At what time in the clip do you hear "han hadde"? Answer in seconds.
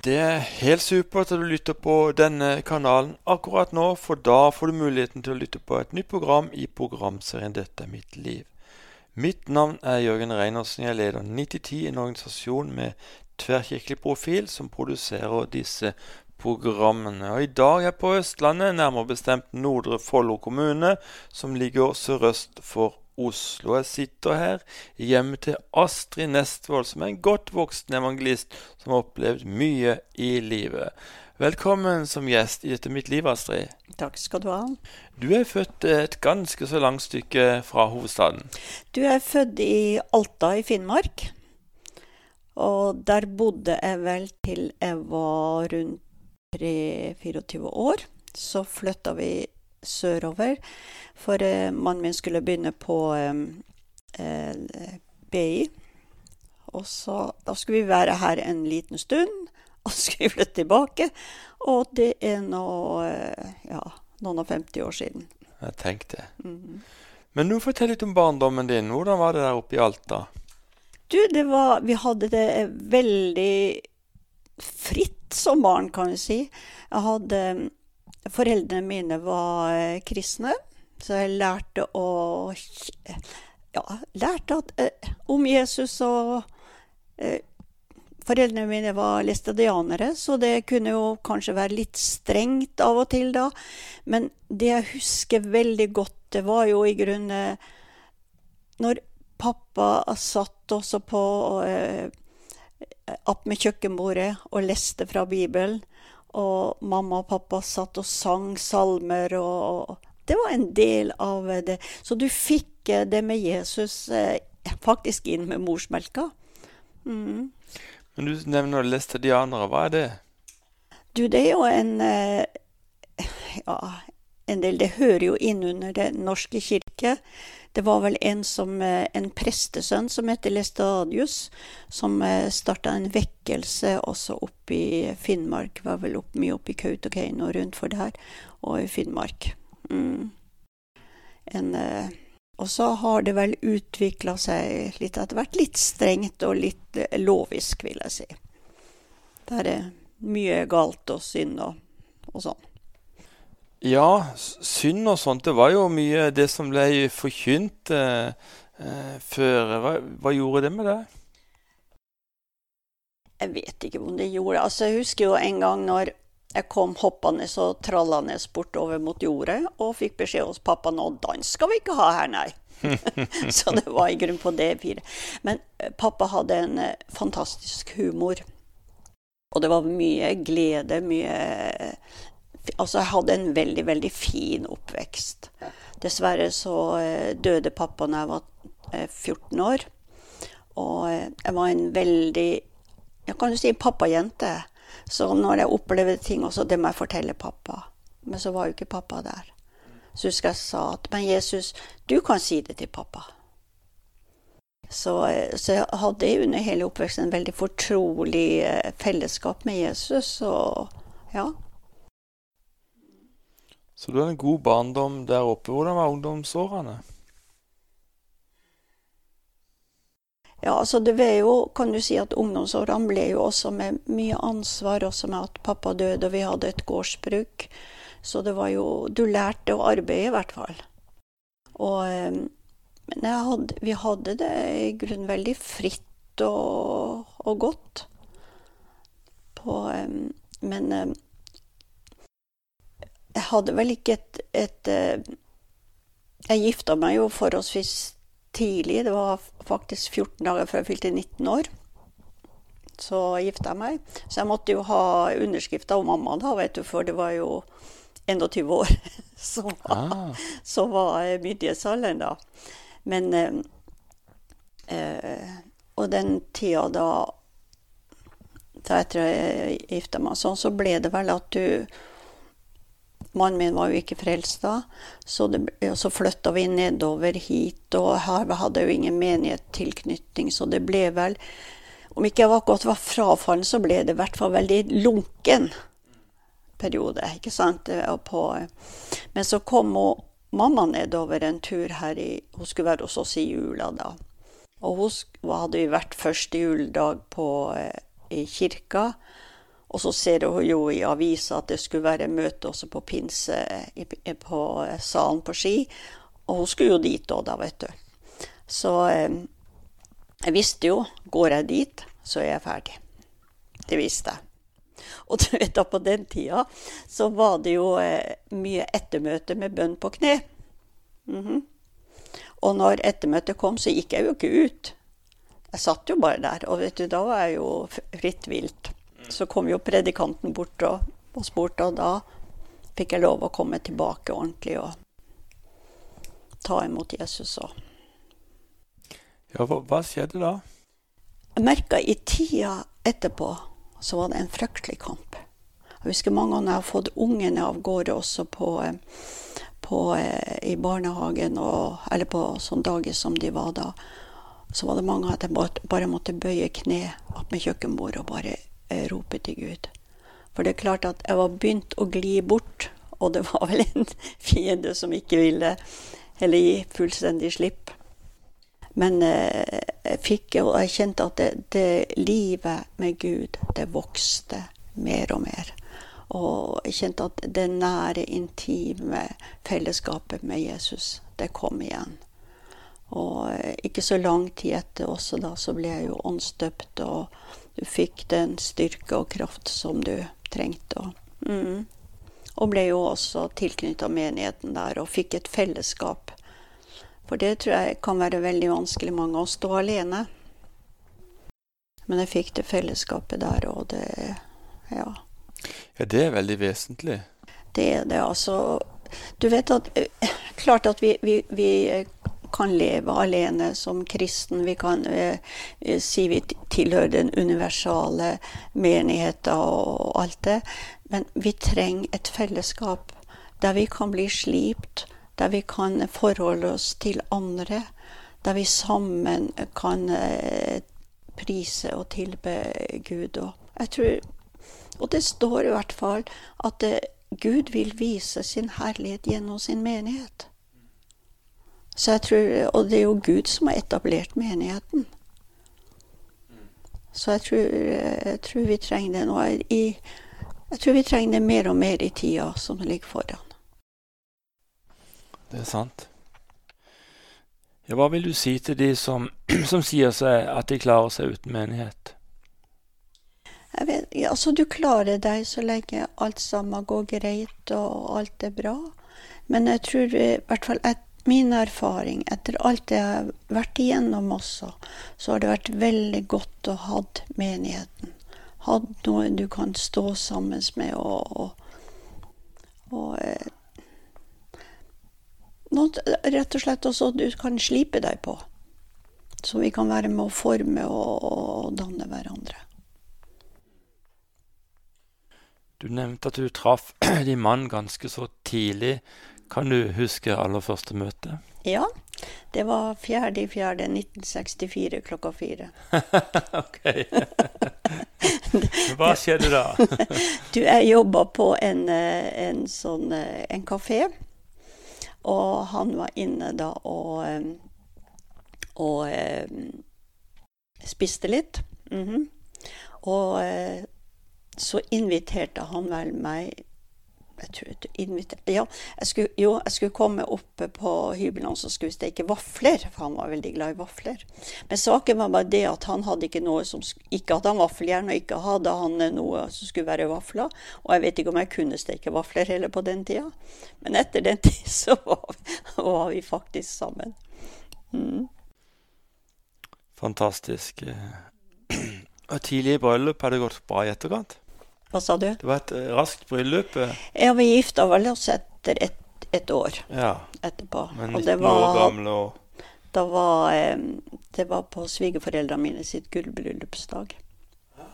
535.90-536.28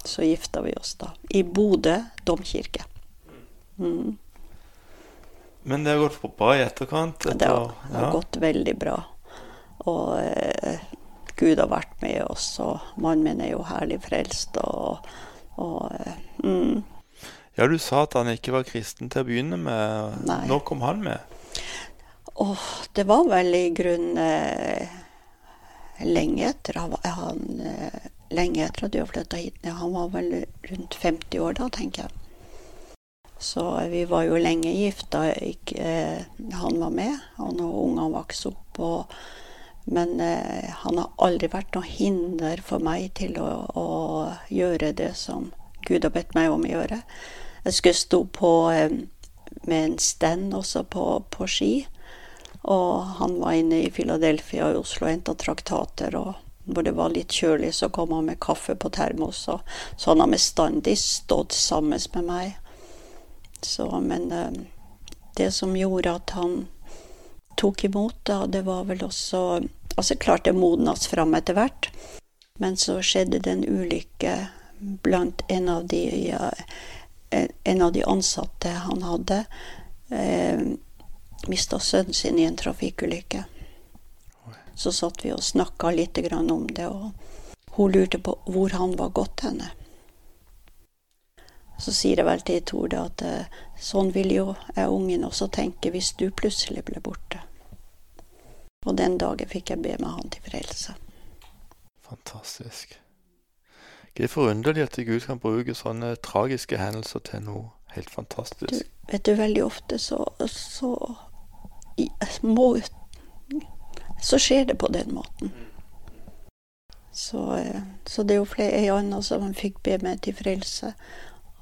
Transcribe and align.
Så 0.05 0.23
gifta 0.23 0.63
vi 0.63 0.73
oss 0.73 0.95
da. 0.95 1.11
I 1.29 1.43
Bodø 1.43 1.99
domkirke. 2.25 2.85
Mm. 3.79 4.17
Men 5.63 5.85
det 5.85 5.91
har 5.91 5.99
gått 5.99 6.37
bra 6.37 6.57
i 6.57 6.63
etterkant? 6.63 7.27
Etter, 7.27 7.39
det 7.39 7.47
har, 7.47 7.73
det 7.91 7.97
har 7.97 8.05
ja. 8.07 8.11
gått 8.13 8.37
veldig 8.37 8.77
bra. 8.79 8.97
Og 9.79 10.19
eh, 10.21 10.85
Gud 11.37 11.59
har 11.59 11.69
vært 11.69 11.97
med 12.03 12.23
oss, 12.25 12.47
og 12.63 13.03
mannen 13.03 13.27
min 13.27 13.43
er 13.43 13.51
jo 13.53 13.65
herlig 13.67 13.99
frelst. 14.07 14.57
og 14.63 15.03
og, 15.57 15.93
mm. 16.45 16.85
Ja, 17.57 17.67
du 17.67 17.79
sa 17.81 18.03
at 18.05 18.13
han 18.19 18.29
ikke 18.29 18.53
var 18.53 18.67
kristen 18.69 19.09
til 19.13 19.23
å 19.23 19.29
begynne 19.29 19.57
med. 19.57 20.19
Nei. 20.29 20.43
Når 20.51 20.61
kom 20.69 20.83
han 20.85 21.01
med? 21.05 21.37
Åh, 22.37 22.67
det 22.93 23.07
var 23.09 23.25
vel 23.31 23.55
i 23.57 23.71
grunnen 23.73 24.19
eh, 24.21 24.99
lenge 26.05 26.51
etter 26.51 26.77
han, 26.83 27.41
eh, 27.65 28.11
lenge 28.37 28.67
etter 28.67 28.85
at 28.85 28.93
du 28.93 29.01
har 29.01 29.09
flytta 29.09 29.41
hit. 29.41 29.65
Han 29.65 29.97
var 29.97 30.13
vel 30.13 30.45
rundt 30.69 30.99
50 31.01 31.41
år 31.41 31.57
da, 31.57 31.71
tenker 31.73 32.05
jeg. 32.05 32.23
Så 33.39 33.65
vi 33.89 34.05
var 34.05 34.29
jo 34.29 34.37
lenge 34.41 34.73
gifta. 34.73 35.25
eh, 35.33 36.21
han 36.53 36.79
var 36.81 36.91
med, 36.91 37.19
og 37.39 37.57
når 37.57 37.81
ungene 37.87 38.13
vokste 38.13 38.53
opp. 38.53 38.81
Og, 38.85 39.17
men 39.87 40.21
eh, 40.21 40.71
han 40.83 40.99
har 40.99 41.13
aldri 41.23 41.51
vært 41.53 41.77
noe 41.77 41.87
hinder 41.87 42.63
for 42.67 42.83
meg 42.83 43.13
til 43.19 43.37
å, 43.39 43.51
å, 43.79 43.89
gjøre 44.51 44.91
det 44.99 45.13
som 45.19 45.53
Gud 45.87 46.03
har 46.03 46.15
bedt 46.15 46.35
meg 46.35 46.51
om 46.51 46.67
å 46.67 46.73
gjøre. 46.73 47.03
Jeg 47.67 47.77
skulle 47.79 48.01
stå 48.01 48.21
på 48.35 48.51
eh, 48.75 48.97
med 49.67 49.85
en 49.85 49.99
stand 50.03 50.55
også 50.59 50.83
på, 50.91 51.05
på 51.31 51.47
ski. 51.51 51.71
Og 52.67 53.19
han 53.21 53.39
var 53.39 53.55
inne 53.55 53.85
i 53.85 53.93
Philadelphia 53.95 54.73
og 54.73 54.83
Oslo 54.83 55.07
og 55.07 55.13
henta 55.13 55.37
traktater. 55.39 56.19
og 56.19 56.35
hvor 56.67 56.83
det 56.83 56.97
var 56.99 57.13
litt 57.15 57.31
kjølig, 57.31 57.73
så 57.75 57.89
kom 57.89 58.11
han 58.11 58.27
med 58.27 58.41
kaffe 58.43 58.75
på 58.75 58.91
termos. 58.91 59.45
Og, 59.49 59.61
så 59.97 60.11
han 60.11 60.21
har 60.25 60.33
bestandig 60.35 60.97
stått 60.99 61.55
sammen 61.55 62.01
med 62.15 62.25
meg. 62.27 62.57
Så, 63.63 63.87
men 64.03 64.33
eh, 64.33 64.51
det 65.39 65.53
som 65.55 65.77
gjorde 65.79 66.17
at 66.19 66.35
han 66.35 66.67
tok 67.57 67.85
imot, 67.89 68.19
da, 68.29 68.45
det 68.47 68.63
var 68.67 68.87
vel 68.91 69.05
også 69.07 69.43
Altså 69.97 70.13
klart 70.21 70.45
det 70.45 70.53
modnes 70.53 71.07
fram 71.09 71.31
etter 71.39 71.57
hvert, 71.57 71.87
men 72.61 72.75
så 72.77 72.99
skjedde 73.01 73.39
det 73.41 73.49
en 73.49 73.63
ulykke 73.65 74.33
blant 74.79 75.41
en 75.49 75.71
av 75.73 75.87
de, 75.89 76.03
ja, 76.29 76.51
en 77.65 77.81
av 77.83 77.95
de 77.95 78.03
ansatte 78.05 78.69
han 78.69 79.01
hadde. 79.03 79.39
Eh, 80.11 80.61
Mista 81.49 81.79
sønnen 81.79 82.15
sin 82.15 82.39
i 82.39 82.45
en 82.45 82.57
trafikkulykke. 82.57 83.45
Så 84.75 84.93
satt 84.93 85.25
vi 85.25 85.33
og 85.33 85.41
snakka 85.43 85.91
litt 85.97 86.21
om 86.33 86.67
det, 86.67 86.87
og 86.87 87.13
hun 87.77 87.93
lurte 87.93 88.19
på 88.19 88.37
hvor 88.45 88.71
han 88.71 88.97
var 88.97 89.17
gått 89.17 89.41
henne. 89.49 89.71
Så 91.79 91.93
sier 91.93 92.17
jeg 92.21 92.27
vel 92.27 92.45
til 92.47 92.63
Tor 92.65 92.95
at 92.97 93.23
eh, 93.23 93.59
sånn 93.81 94.13
vil 94.15 94.33
jo 94.33 94.47
jeg 94.77 94.89
ungen 94.89 95.27
også 95.29 95.51
tenke 95.53 95.93
hvis 95.93 96.15
du 96.17 96.31
plutselig 96.31 96.85
ble 96.89 97.03
borte. 97.05 97.43
Og 98.87 98.97
den 98.97 99.19
dagen 99.19 99.51
fikk 99.51 99.75
jeg 99.75 99.83
be 99.83 99.97
med 99.99 100.09
han 100.09 100.31
til 100.31 100.47
frelse. 100.47 100.95
Fantastisk. 102.07 102.97
Det 104.17 104.25
er 104.25 104.33
forunderlig 104.33 104.83
at 104.83 104.97
Gud 104.97 105.21
kan 105.27 105.41
bruke 105.43 105.75
sånne 105.75 106.15
tragiske 106.25 106.79
hendelser 106.81 107.21
til 107.27 107.43
noe 107.45 107.65
helt 107.93 108.11
fantastisk. 108.11 108.73
Du, 108.73 109.13
vet 109.13 109.27
du, 109.27 109.35
veldig 109.35 109.65
ofte 109.65 109.99
så, 109.99 110.23
så 110.49 110.95
må 112.43 112.81
Så 114.23 114.39
skjer 114.39 114.65
det 114.65 114.79
på 114.79 114.89
den 114.89 115.15
måten. 115.15 115.53
Så, 117.13 117.57
eh, 117.57 117.83
så 118.07 118.23
det 118.23 118.35
er 118.35 118.39
jo 118.39 118.45
flere 118.45 118.93
andre 118.93 119.23
som 119.23 119.55
fikk 119.55 119.83
be 119.83 119.99
meg 120.03 120.23
til 120.25 120.37
frelse. 120.37 120.95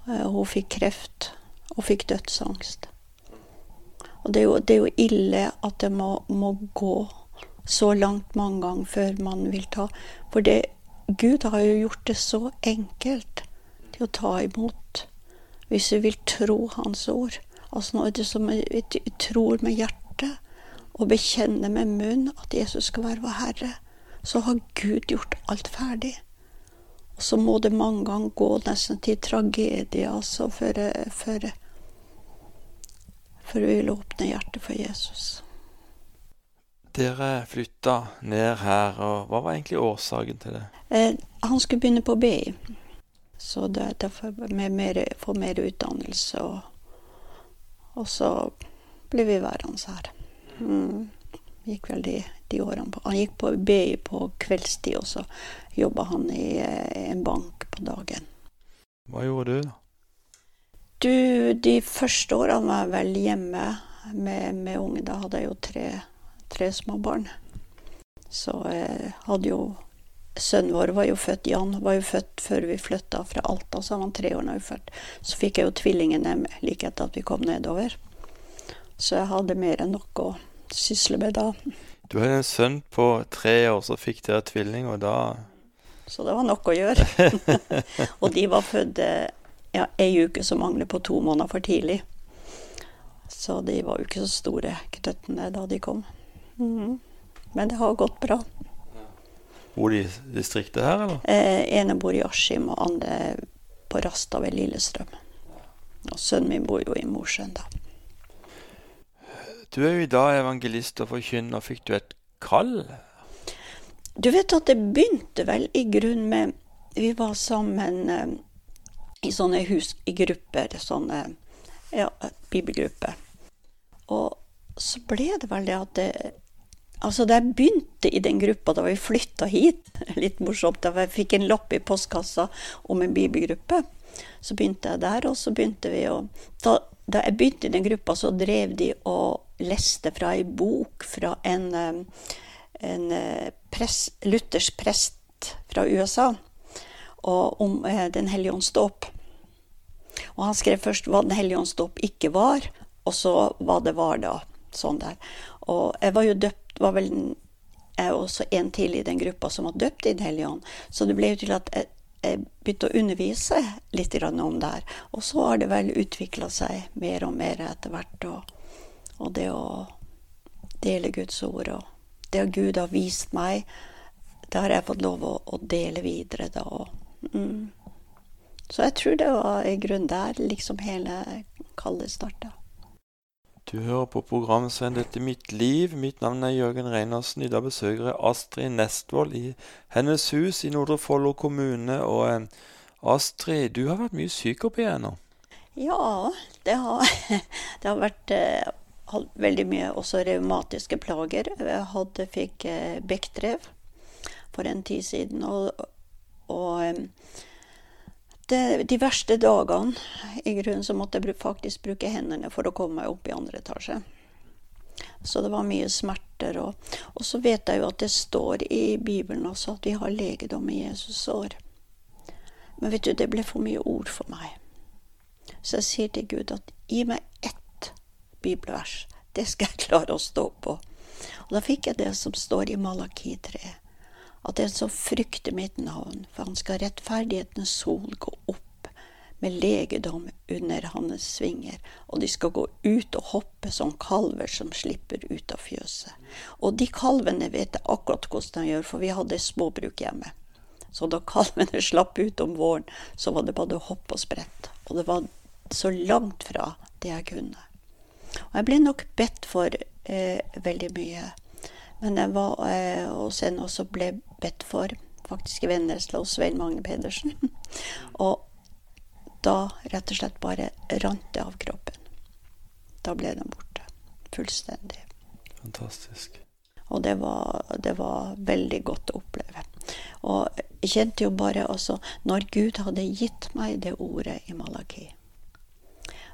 Eh, 0.09 0.27
hun 0.29 0.47
fikk 0.47 0.69
kreft 0.79 1.31
og 1.77 1.87
fikk 1.89 2.09
dødsangst. 2.09 2.89
Og 4.25 4.35
det 4.35 4.41
er 4.41 4.45
jo, 4.45 4.59
det 4.59 4.75
er 4.75 4.83
jo 4.83 4.93
ille 5.01 5.45
at 5.65 5.81
det 5.81 5.91
må, 5.93 6.25
må, 6.29 6.55
gå 6.75 7.09
så 7.67 7.93
langt 7.95 8.37
mange 8.37 8.61
ganger 8.61 8.85
før 8.85 9.23
man 9.25 9.51
vil 9.53 9.65
ta 9.73 9.87
For 10.33 10.41
det, 10.41 10.65
Gud 11.09 11.45
har 11.49 11.61
jo 11.61 11.81
gjort 11.81 12.07
det 12.07 12.17
så 12.17 12.51
enkelt 12.63 13.45
til 13.93 14.05
å 14.05 14.13
ta 14.13 14.33
imot, 14.45 15.05
hvis 15.69 15.93
vi 15.93 15.99
vil 16.09 16.17
tro 16.27 16.59
Hans 16.77 17.09
ord. 17.09 17.39
Altså 17.73 17.97
når 17.97 18.11
det 18.11 18.27
som 18.27 18.49
vi 18.49 18.83
tror 19.21 19.63
med 19.63 19.77
hjertet 19.77 20.41
og 20.95 21.09
bekjenner 21.09 21.73
med 21.73 21.97
munn 21.97 22.29
at 22.37 22.55
Jesus 22.55 22.91
skal 22.91 23.05
være 23.09 23.25
vår 23.25 23.39
Herre, 23.41 23.73
så 24.25 24.41
har 24.41 24.61
Gud 24.81 25.09
gjort 25.11 25.37
alt 25.49 25.69
ferdig. 25.69 26.15
Og 27.17 27.23
så 27.23 27.37
må 27.37 27.59
det 27.59 27.73
mange 27.73 28.05
ganger 28.05 28.29
gå 28.29 28.49
nesten 28.67 28.99
til 28.99 29.21
tragedie 29.23 30.11
altså, 30.11 30.49
før, 30.51 30.81
før, 31.11 31.49
før 33.45 33.67
vi 33.67 33.75
vil 33.79 33.91
åpne 33.95 34.31
hjertet 34.33 34.63
for 34.63 34.79
Jesus. 34.79 35.45
Dere 36.95 37.47
flytta 37.51 37.97
ned 38.23 38.61
her, 38.63 38.99
og 39.03 39.31
hva 39.31 39.41
var 39.43 39.55
egentlig 39.55 39.81
årsaken 39.83 40.39
til 40.43 40.59
det? 40.59 40.65
Eh, 40.91 41.15
han 41.43 41.61
skulle 41.61 41.83
begynne 41.83 42.05
på 42.07 42.15
BI, 42.15 42.55
så 43.39 43.67
det 43.67 43.83
er 43.83 43.99
derfor 44.07 44.35
med 44.55 44.71
mer, 44.71 45.03
få 45.19 45.35
mer 45.35 45.59
utdannelse. 45.59 46.43
Og, 46.43 46.61
og 47.99 48.09
så 48.09 48.31
ble 49.11 49.27
vi 49.27 49.43
værende 49.43 49.91
her. 49.91 50.11
Mm 50.59 51.11
gikk 51.65 51.91
vel 51.91 52.03
de, 52.05 52.19
de 52.49 52.61
årene 52.63 52.91
på. 52.91 53.01
Han 53.05 53.17
gikk 53.19 53.39
på 53.41 53.53
BI 53.57 53.97
på 54.05 54.29
kveldstid, 54.43 54.99
og 55.01 55.07
så 55.09 55.25
jobba 55.75 56.09
han 56.11 56.29
i 56.31 56.59
eh, 56.63 57.11
en 57.11 57.25
bank 57.25 57.67
på 57.71 57.85
dagen. 57.87 58.29
Hva 59.11 59.25
gjorde 59.27 59.57
du, 59.57 59.65
da? 59.69 59.79
Du, 61.05 61.53
de 61.53 61.81
første 61.85 62.37
årene 62.37 62.65
var 62.65 62.85
jeg 62.85 62.93
vel 62.95 63.17
hjemme 63.21 63.65
med, 64.13 64.61
med 64.65 64.79
unge. 64.79 65.03
Da 65.05 65.19
hadde 65.21 65.41
jeg 65.41 65.51
jo 65.51 65.57
tre, 65.69 65.87
tre 66.49 66.71
små 66.73 66.97
barn. 66.97 67.27
Så 68.31 68.57
jeg 68.73 69.15
hadde 69.27 69.51
jo 69.51 69.65
Sønnen 70.35 70.75
vår 70.75 70.91
var 70.97 71.05
jo 71.07 71.15
født 71.15 71.47
Jan 71.47 71.77
var 71.85 71.95
jo 71.95 72.01
født 72.03 72.43
før 72.43 72.65
vi 72.67 72.75
flytta 72.83 73.21
fra 73.23 73.43
Alta, 73.47 73.79
så 73.79 73.95
han 73.95 74.09
var 74.09 74.15
tre 74.19 74.33
år 74.35 74.49
da 74.49 74.57
vi 74.57 74.65
født. 74.67 74.89
Så 75.21 75.37
fikk 75.39 75.61
jeg 75.61 75.69
jo 75.69 75.75
tvillingene 75.79 76.33
like 76.59 76.89
etter 76.89 77.07
at 77.07 77.15
vi 77.15 77.23
kom 77.23 77.45
nedover. 77.47 77.95
Så 78.97 79.21
jeg 79.21 79.31
hadde 79.31 79.55
mer 79.59 79.79
enn 79.85 79.95
nok 79.95 80.23
å 80.25 80.27
sysle 80.75 81.19
med 81.21 81.37
da. 81.39 81.53
Du 82.11 82.19
har 82.21 82.29
en 82.29 82.45
sønn 82.47 82.81
på 82.93 83.25
tre 83.33 83.57
år, 83.71 83.81
så 83.87 83.97
fikk 83.99 84.23
dere 84.27 84.45
tvilling, 84.45 84.89
og 84.91 85.01
da 85.05 85.15
Så 86.07 86.25
det 86.27 86.35
var 86.37 86.45
nok 86.45 86.69
å 86.69 86.77
gjøre. 86.77 87.07
og 88.23 88.35
de 88.35 88.45
var 88.53 88.67
født 88.67 88.99
eh, 89.01 89.31
ja, 89.73 89.87
ei 89.99 90.13
uke 90.27 90.45
som 90.45 90.61
mangler 90.61 90.87
på 90.87 91.01
to 91.01 91.21
måneder 91.25 91.49
for 91.49 91.65
tidlig. 91.65 92.03
Så 93.29 93.61
de 93.65 93.81
var 93.83 93.99
jo 93.99 94.05
ikke 94.07 94.27
så 94.27 94.29
store 94.31 94.77
knøttene 94.99 95.49
da 95.55 95.65
de 95.67 95.81
kom. 95.81 96.05
Mm. 96.61 97.01
Men 97.55 97.73
det 97.73 97.81
har 97.81 97.97
gått 97.99 98.21
bra. 98.21 98.39
Bor 99.75 99.91
de 99.91 100.05
i 100.05 100.11
distriktet 100.37 100.85
her, 100.85 101.03
eller? 101.07 101.19
Eh, 101.25 101.65
ene 101.81 101.97
bor 101.99 102.15
i 102.15 102.23
Askim, 102.23 102.69
og 102.71 102.79
andre 102.85 103.37
på 103.89 104.05
Rasta 104.05 104.39
ved 104.45 104.55
Lillestrøm. 104.55 105.11
Og 106.13 106.21
sønnen 106.21 106.53
min 106.53 106.69
bor 106.69 106.85
jo 106.85 106.95
i 106.95 107.07
Mosjøen, 107.09 107.57
da. 107.57 107.65
Du 109.75 109.81
er 109.83 109.97
jo 109.97 110.05
i 110.05 110.11
dag 110.11 110.37
evangelist 110.39 111.01
og 111.03 111.09
forkynner. 111.11 111.63
Fikk 111.65 111.81
du 111.89 111.97
et 111.97 112.13
kall? 112.45 112.85
Du 114.15 114.29
vet 114.31 114.53
at 114.55 114.69
det 114.71 114.77
begynte 114.95 115.43
vel 115.49 115.67
i 115.75 115.83
grunn 115.91 116.29
med 116.31 116.53
Vi 116.95 117.09
var 117.19 117.33
sammen 117.35 117.97
eh, 118.07 118.37
i 119.27 119.33
sånne 119.35 119.65
hus 119.67 119.97
i 120.07 120.13
grupper, 120.15 120.77
sånne 120.79 121.25
ja, 121.91 122.07
bibelgrupper. 122.53 123.17
Og 124.15 124.79
så 124.79 125.03
ble 125.11 125.33
det 125.43 125.51
vel 125.51 125.67
det 125.67 125.79
at 125.81 125.95
det, 125.99 126.11
Altså, 127.05 127.27
jeg 127.29 127.51
begynte 127.53 128.09
i 128.09 128.21
den 128.23 128.39
gruppa 128.41 128.73
da 128.73 128.85
vi 128.87 128.95
flytta 128.97 129.49
hit, 129.51 129.91
litt 130.23 130.39
morsomt, 130.41 130.79
da 130.87 130.95
jeg 131.03 131.13
fikk 131.13 131.35
en 131.35 131.49
lapp 131.51 131.75
i 131.75 131.83
postkassa 131.83 132.47
om 132.89 133.03
en 133.03 133.13
bibelgruppe, 133.13 133.83
så 134.41 134.55
begynte 134.55 134.95
jeg 134.95 135.03
der, 135.03 135.27
og 135.29 135.35
så 135.37 135.51
begynte 135.51 135.91
vi 135.93 136.07
å 136.09 136.23
Da, 136.63 136.79
da 137.11 137.25
jeg 137.27 137.37
begynte 137.37 137.69
i 137.69 137.75
den 137.75 137.85
gruppa, 137.85 138.15
så 138.17 138.31
drev 138.31 138.79
de 138.79 138.93
og 139.11 139.44
leste 139.63 140.11
fra 140.15 140.33
ei 140.35 140.45
bok 140.45 141.05
fra 141.07 141.37
en, 141.43 141.69
en 142.81 143.05
eh, 143.13 143.53
press, 143.71 144.11
luthersk 144.27 144.77
prest 144.81 145.55
fra 145.71 145.87
USA 145.87 146.35
om 147.23 147.85
eh, 147.85 148.07
Den 148.11 148.27
hellige 148.27 148.53
ånds 148.53 148.73
dåp. 148.73 149.07
Og 150.35 150.45
han 150.45 150.55
skrev 150.55 150.79
først 150.83 151.07
hva 151.07 151.23
Den 151.23 151.37
hellige 151.37 151.59
ånds 151.59 151.75
dåp 151.75 151.99
ikke 152.03 152.33
var, 152.35 152.67
og 153.05 153.15
så 153.15 153.35
hva 153.59 153.81
det 153.85 153.95
var 153.99 154.21
da. 154.23 154.41
Sånn 154.75 154.99
der. 154.99 155.15
Og 155.71 155.95
jeg 156.03 156.15
var 156.17 156.27
jo 156.27 156.35
døpt 156.35 156.81
var 156.83 156.97
vel 156.97 157.11
jeg 157.95 158.11
er 158.11 158.17
også 158.17 158.45
en 158.51 158.71
til 158.75 158.97
i 158.99 159.05
den 159.07 159.21
gruppa 159.21 159.49
som 159.51 159.69
var 159.69 159.77
døpt 159.79 160.07
i 160.07 160.15
Den 160.15 160.27
hellige 160.27 160.49
ånd. 160.49 160.65
Så 160.91 161.07
det 161.07 161.15
ble 161.15 161.31
jo 161.31 161.37
til 161.45 161.53
at 161.55 161.71
jeg, 161.71 161.87
jeg 162.25 162.41
begynte 162.65 162.89
å 162.89 162.99
undervise 162.99 163.61
litt 163.95 164.17
om 164.25 164.59
det 164.59 164.71
her. 164.73 164.97
Og 165.13 165.23
så 165.23 165.45
har 165.47 165.63
det 165.63 165.71
vel 165.71 165.93
utvikla 165.95 166.51
seg 166.51 166.89
mer 166.99 167.25
og 167.25 167.37
mer 167.39 167.63
etter 167.63 167.95
hvert. 167.95 168.27
Og 168.27 168.43
og 169.19 169.35
det 169.39 169.51
å 169.53 169.87
dele 170.85 171.13
Guds 171.15 171.43
ord 171.43 171.71
og 171.77 171.85
det 172.35 172.49
Gud 172.55 172.79
har 172.81 172.91
vist 172.91 173.33
meg, 173.33 173.65
det 174.51 174.61
har 174.61 174.71
jeg 174.71 174.87
fått 174.89 175.03
lov 175.03 175.23
å, 175.25 175.35
å 175.47 175.59
dele 175.63 176.03
videre 176.03 176.49
da. 176.53 176.67
Mm. 177.33 177.71
Så 178.71 178.83
jeg 178.89 178.95
tror 178.99 179.17
det 179.21 179.31
var 179.31 179.67
i 179.69 179.77
grunnen 179.79 180.11
der 180.11 180.39
liksom 180.41 180.83
hele 180.83 181.45
kallet 181.79 182.11
starta. 182.11 182.53
Du 183.71 183.81
hører 183.81 184.05
på 184.05 184.21
programmet 184.21 184.95
Dette 184.95 185.21
mitt 185.21 185.53
liv. 185.53 185.97
Mitt 185.97 186.21
navn 186.21 186.43
er 186.45 186.51
Jørgen 186.51 186.91
Reinersen. 186.93 187.43
I 187.43 187.49
dag 187.49 187.63
besøker 187.63 188.05
jeg 188.05 188.21
Astrid 188.21 188.71
Nestvold 188.71 189.35
i 189.35 189.55
hennes 189.89 190.31
hus 190.31 190.65
i 190.65 190.71
Nordre 190.71 190.99
Follo 190.99 191.33
kommune. 191.33 192.03
Og 192.05 192.29
eh, 192.29 192.47
Astrid, 193.03 193.71
du 193.71 193.89
har 193.89 193.97
vært 193.97 194.13
mye 194.13 194.29
syk 194.29 194.65
opp 194.69 194.79
igjennom 194.79 195.17
nå? 195.17 195.21
Ja, 195.81 196.31
det 196.65 196.77
har, 196.79 197.09
det 197.81 197.89
har 197.89 197.99
vært 197.99 198.31
eh, 198.37 198.69
veldig 199.41 199.65
mye 199.71 199.91
også 199.93 200.23
revmatiske 200.27 200.99
plager. 201.03 201.51
Jeg 201.59 201.89
hadde, 201.95 202.29
fikk 202.35 202.69
eh, 202.71 203.01
bekkdrev. 203.03 203.71
for 204.55 204.67
en 204.71 204.83
tid 204.83 205.03
siden. 205.03 205.43
Og, 205.43 205.71
og 206.47 206.85
em, 206.85 207.09
det, 208.47 208.85
de 208.89 208.99
verste 209.03 209.37
dagene 209.37 209.95
i 210.45 210.55
grunnen 210.61 210.85
så 210.85 210.95
måtte 210.95 211.19
jeg 211.19 211.35
faktisk 211.35 211.83
bruke 211.83 212.09
hendene 212.09 212.51
for 212.55 212.67
å 212.67 212.75
komme 212.77 213.03
meg 213.03 213.11
opp 213.11 213.27
i 213.29 213.35
andre 213.35 213.59
etasje. 213.59 213.99
Så 215.25 215.43
det 215.43 215.51
var 215.51 215.67
mye 215.67 215.89
smerter. 215.89 216.59
Og, 216.63 216.75
og 217.15 217.27
så 217.27 217.41
vet 217.43 217.69
jeg 217.69 217.81
jo 217.81 217.89
at 217.89 217.99
det 217.99 218.11
står 218.13 218.67
i 218.71 218.97
Bibelen 218.99 219.47
også 219.51 219.79
at 219.79 219.87
vi 219.89 219.97
har 219.99 220.13
legedom 220.13 220.69
i 220.71 220.85
Jesus 220.85 221.27
år. 221.29 221.57
Men 222.79 222.91
vet 222.91 223.09
du, 223.09 223.13
det 223.13 223.31
ble 223.33 223.43
for 223.47 223.65
mye 223.65 223.81
ord 223.81 224.11
for 224.13 224.29
meg. 224.31 224.59
Så 225.63 225.79
jeg 225.81 225.89
sier 225.89 226.15
til 226.15 226.29
Gud 226.29 226.53
at 226.53 226.73
gi 226.91 227.05
meg 227.09 227.25
ett 227.43 227.64
bibelvers. 228.45 229.07
Det 229.35 229.47
skal 229.51 229.73
jeg 229.73 229.89
klare 229.89 230.15
å 230.15 230.23
stå 230.23 230.51
på. 230.65 230.77
Og 231.47 231.57
da 231.57 231.63
fikk 231.65 231.89
jeg 231.89 232.01
det 232.03 232.13
som 232.19 232.37
står 232.37 232.75
i 232.75 232.81
Malaki 232.81 233.35
3. 233.49 233.75
At 234.45 234.61
den 234.61 234.71
som 234.71 234.93
frykter 234.93 235.57
mitt 235.57 235.81
navn, 235.81 236.27
for 236.35 236.51
han 236.51 236.59
skal 236.59 236.83
rettferdighetens 236.83 237.73
sol 237.81 238.13
gå 238.21 238.37
opp 238.53 238.61
med 239.45 239.53
legedom 239.53 240.29
under 240.49 240.83
hans 240.95 241.25
svinger, 241.37 241.81
og 242.07 242.21
de 242.21 242.29
skal 242.29 242.53
gå 242.57 242.67
ut 242.83 243.17
og 243.19 243.31
hoppe 243.33 243.73
som 243.73 243.91
kalver 244.01 244.49
som 244.49 244.71
slipper 244.73 245.25
ut 245.29 245.53
av 245.53 245.61
fjøset. 245.61 246.13
Og 246.65 246.79
de 246.81 246.89
kalvene 246.89 247.51
vet 247.53 247.77
jeg 247.77 247.85
akkurat 247.85 248.29
hvordan 248.31 248.65
de 248.65 248.73
gjør, 248.73 248.87
for 248.89 249.05
vi 249.05 249.13
hadde 249.17 249.41
småbruk 249.41 250.01
hjemme. 250.01 250.33
Så 250.95 251.11
da 251.13 251.21
kalvene 251.29 251.83
slapp 251.91 252.19
ut 252.19 252.41
om 252.41 252.57
våren, 252.57 252.89
så 253.17 253.35
var 253.37 253.45
det 253.45 253.57
bare 253.59 253.77
å 253.77 253.87
hoppe 253.91 254.17
og 254.17 254.25
sprette. 254.25 254.73
Og 254.89 255.01
det 255.01 255.09
var 255.11 255.29
så 255.73 255.93
langt 255.93 256.49
fra 256.49 256.75
det 257.03 257.13
jeg 257.13 257.29
kunne. 257.35 257.69
Og 258.41 258.61
jeg 258.61 258.69
ble 258.69 258.79
nok 258.83 259.07
bedt 259.19 259.49
for 259.49 259.75
eh, 259.75 260.41
veldig 260.65 260.91
mye. 260.97 261.27
Men 262.03 262.21
jeg 262.21 262.35
var 262.35 262.57
eh, 262.69 263.07
hos 263.09 263.43
en 263.47 263.61
og 263.65 263.71
så 263.73 263.87
ble 263.89 264.13
bedt 264.43 264.67
for, 264.67 264.93
faktisk 265.29 265.65
i 265.65 265.71
Vennesla 265.71 266.21
hos 266.21 266.35
Svein 266.37 266.59
Magne 266.61 266.83
Pedersen. 266.85 267.37
og 268.25 268.45
da 269.45 269.69
rett 269.93 270.11
og 270.11 270.19
slett 270.19 270.41
bare 270.41 270.71
rant 271.05 271.27
det 271.37 271.45
av 271.45 271.57
kroppen. 271.61 272.01
Da 273.05 273.15
ble 273.17 273.35
den 273.37 273.51
borte. 273.53 273.85
Fullstendig. 274.35 275.03
Fantastisk. 275.61 276.41
Og 276.89 277.03
det 277.03 277.15
var, 277.21 277.65
det 277.79 277.95
var 277.99 278.35
veldig 278.39 278.81
godt 278.85 279.13
å 279.13 279.21
oppleve. 279.21 279.65
Og 280.25 280.49
jeg 280.85 280.91
kjente 280.95 281.27
jo 281.27 281.31
bare 281.37 281.67
også 281.69 281.99
Når 282.25 282.47
Gud 282.53 282.79
hadde 282.87 283.03
gitt 283.05 283.51
meg 283.53 283.83
det 283.85 283.95
ordet 284.01 284.39
i 284.49 284.57
Malaki, 284.57 285.11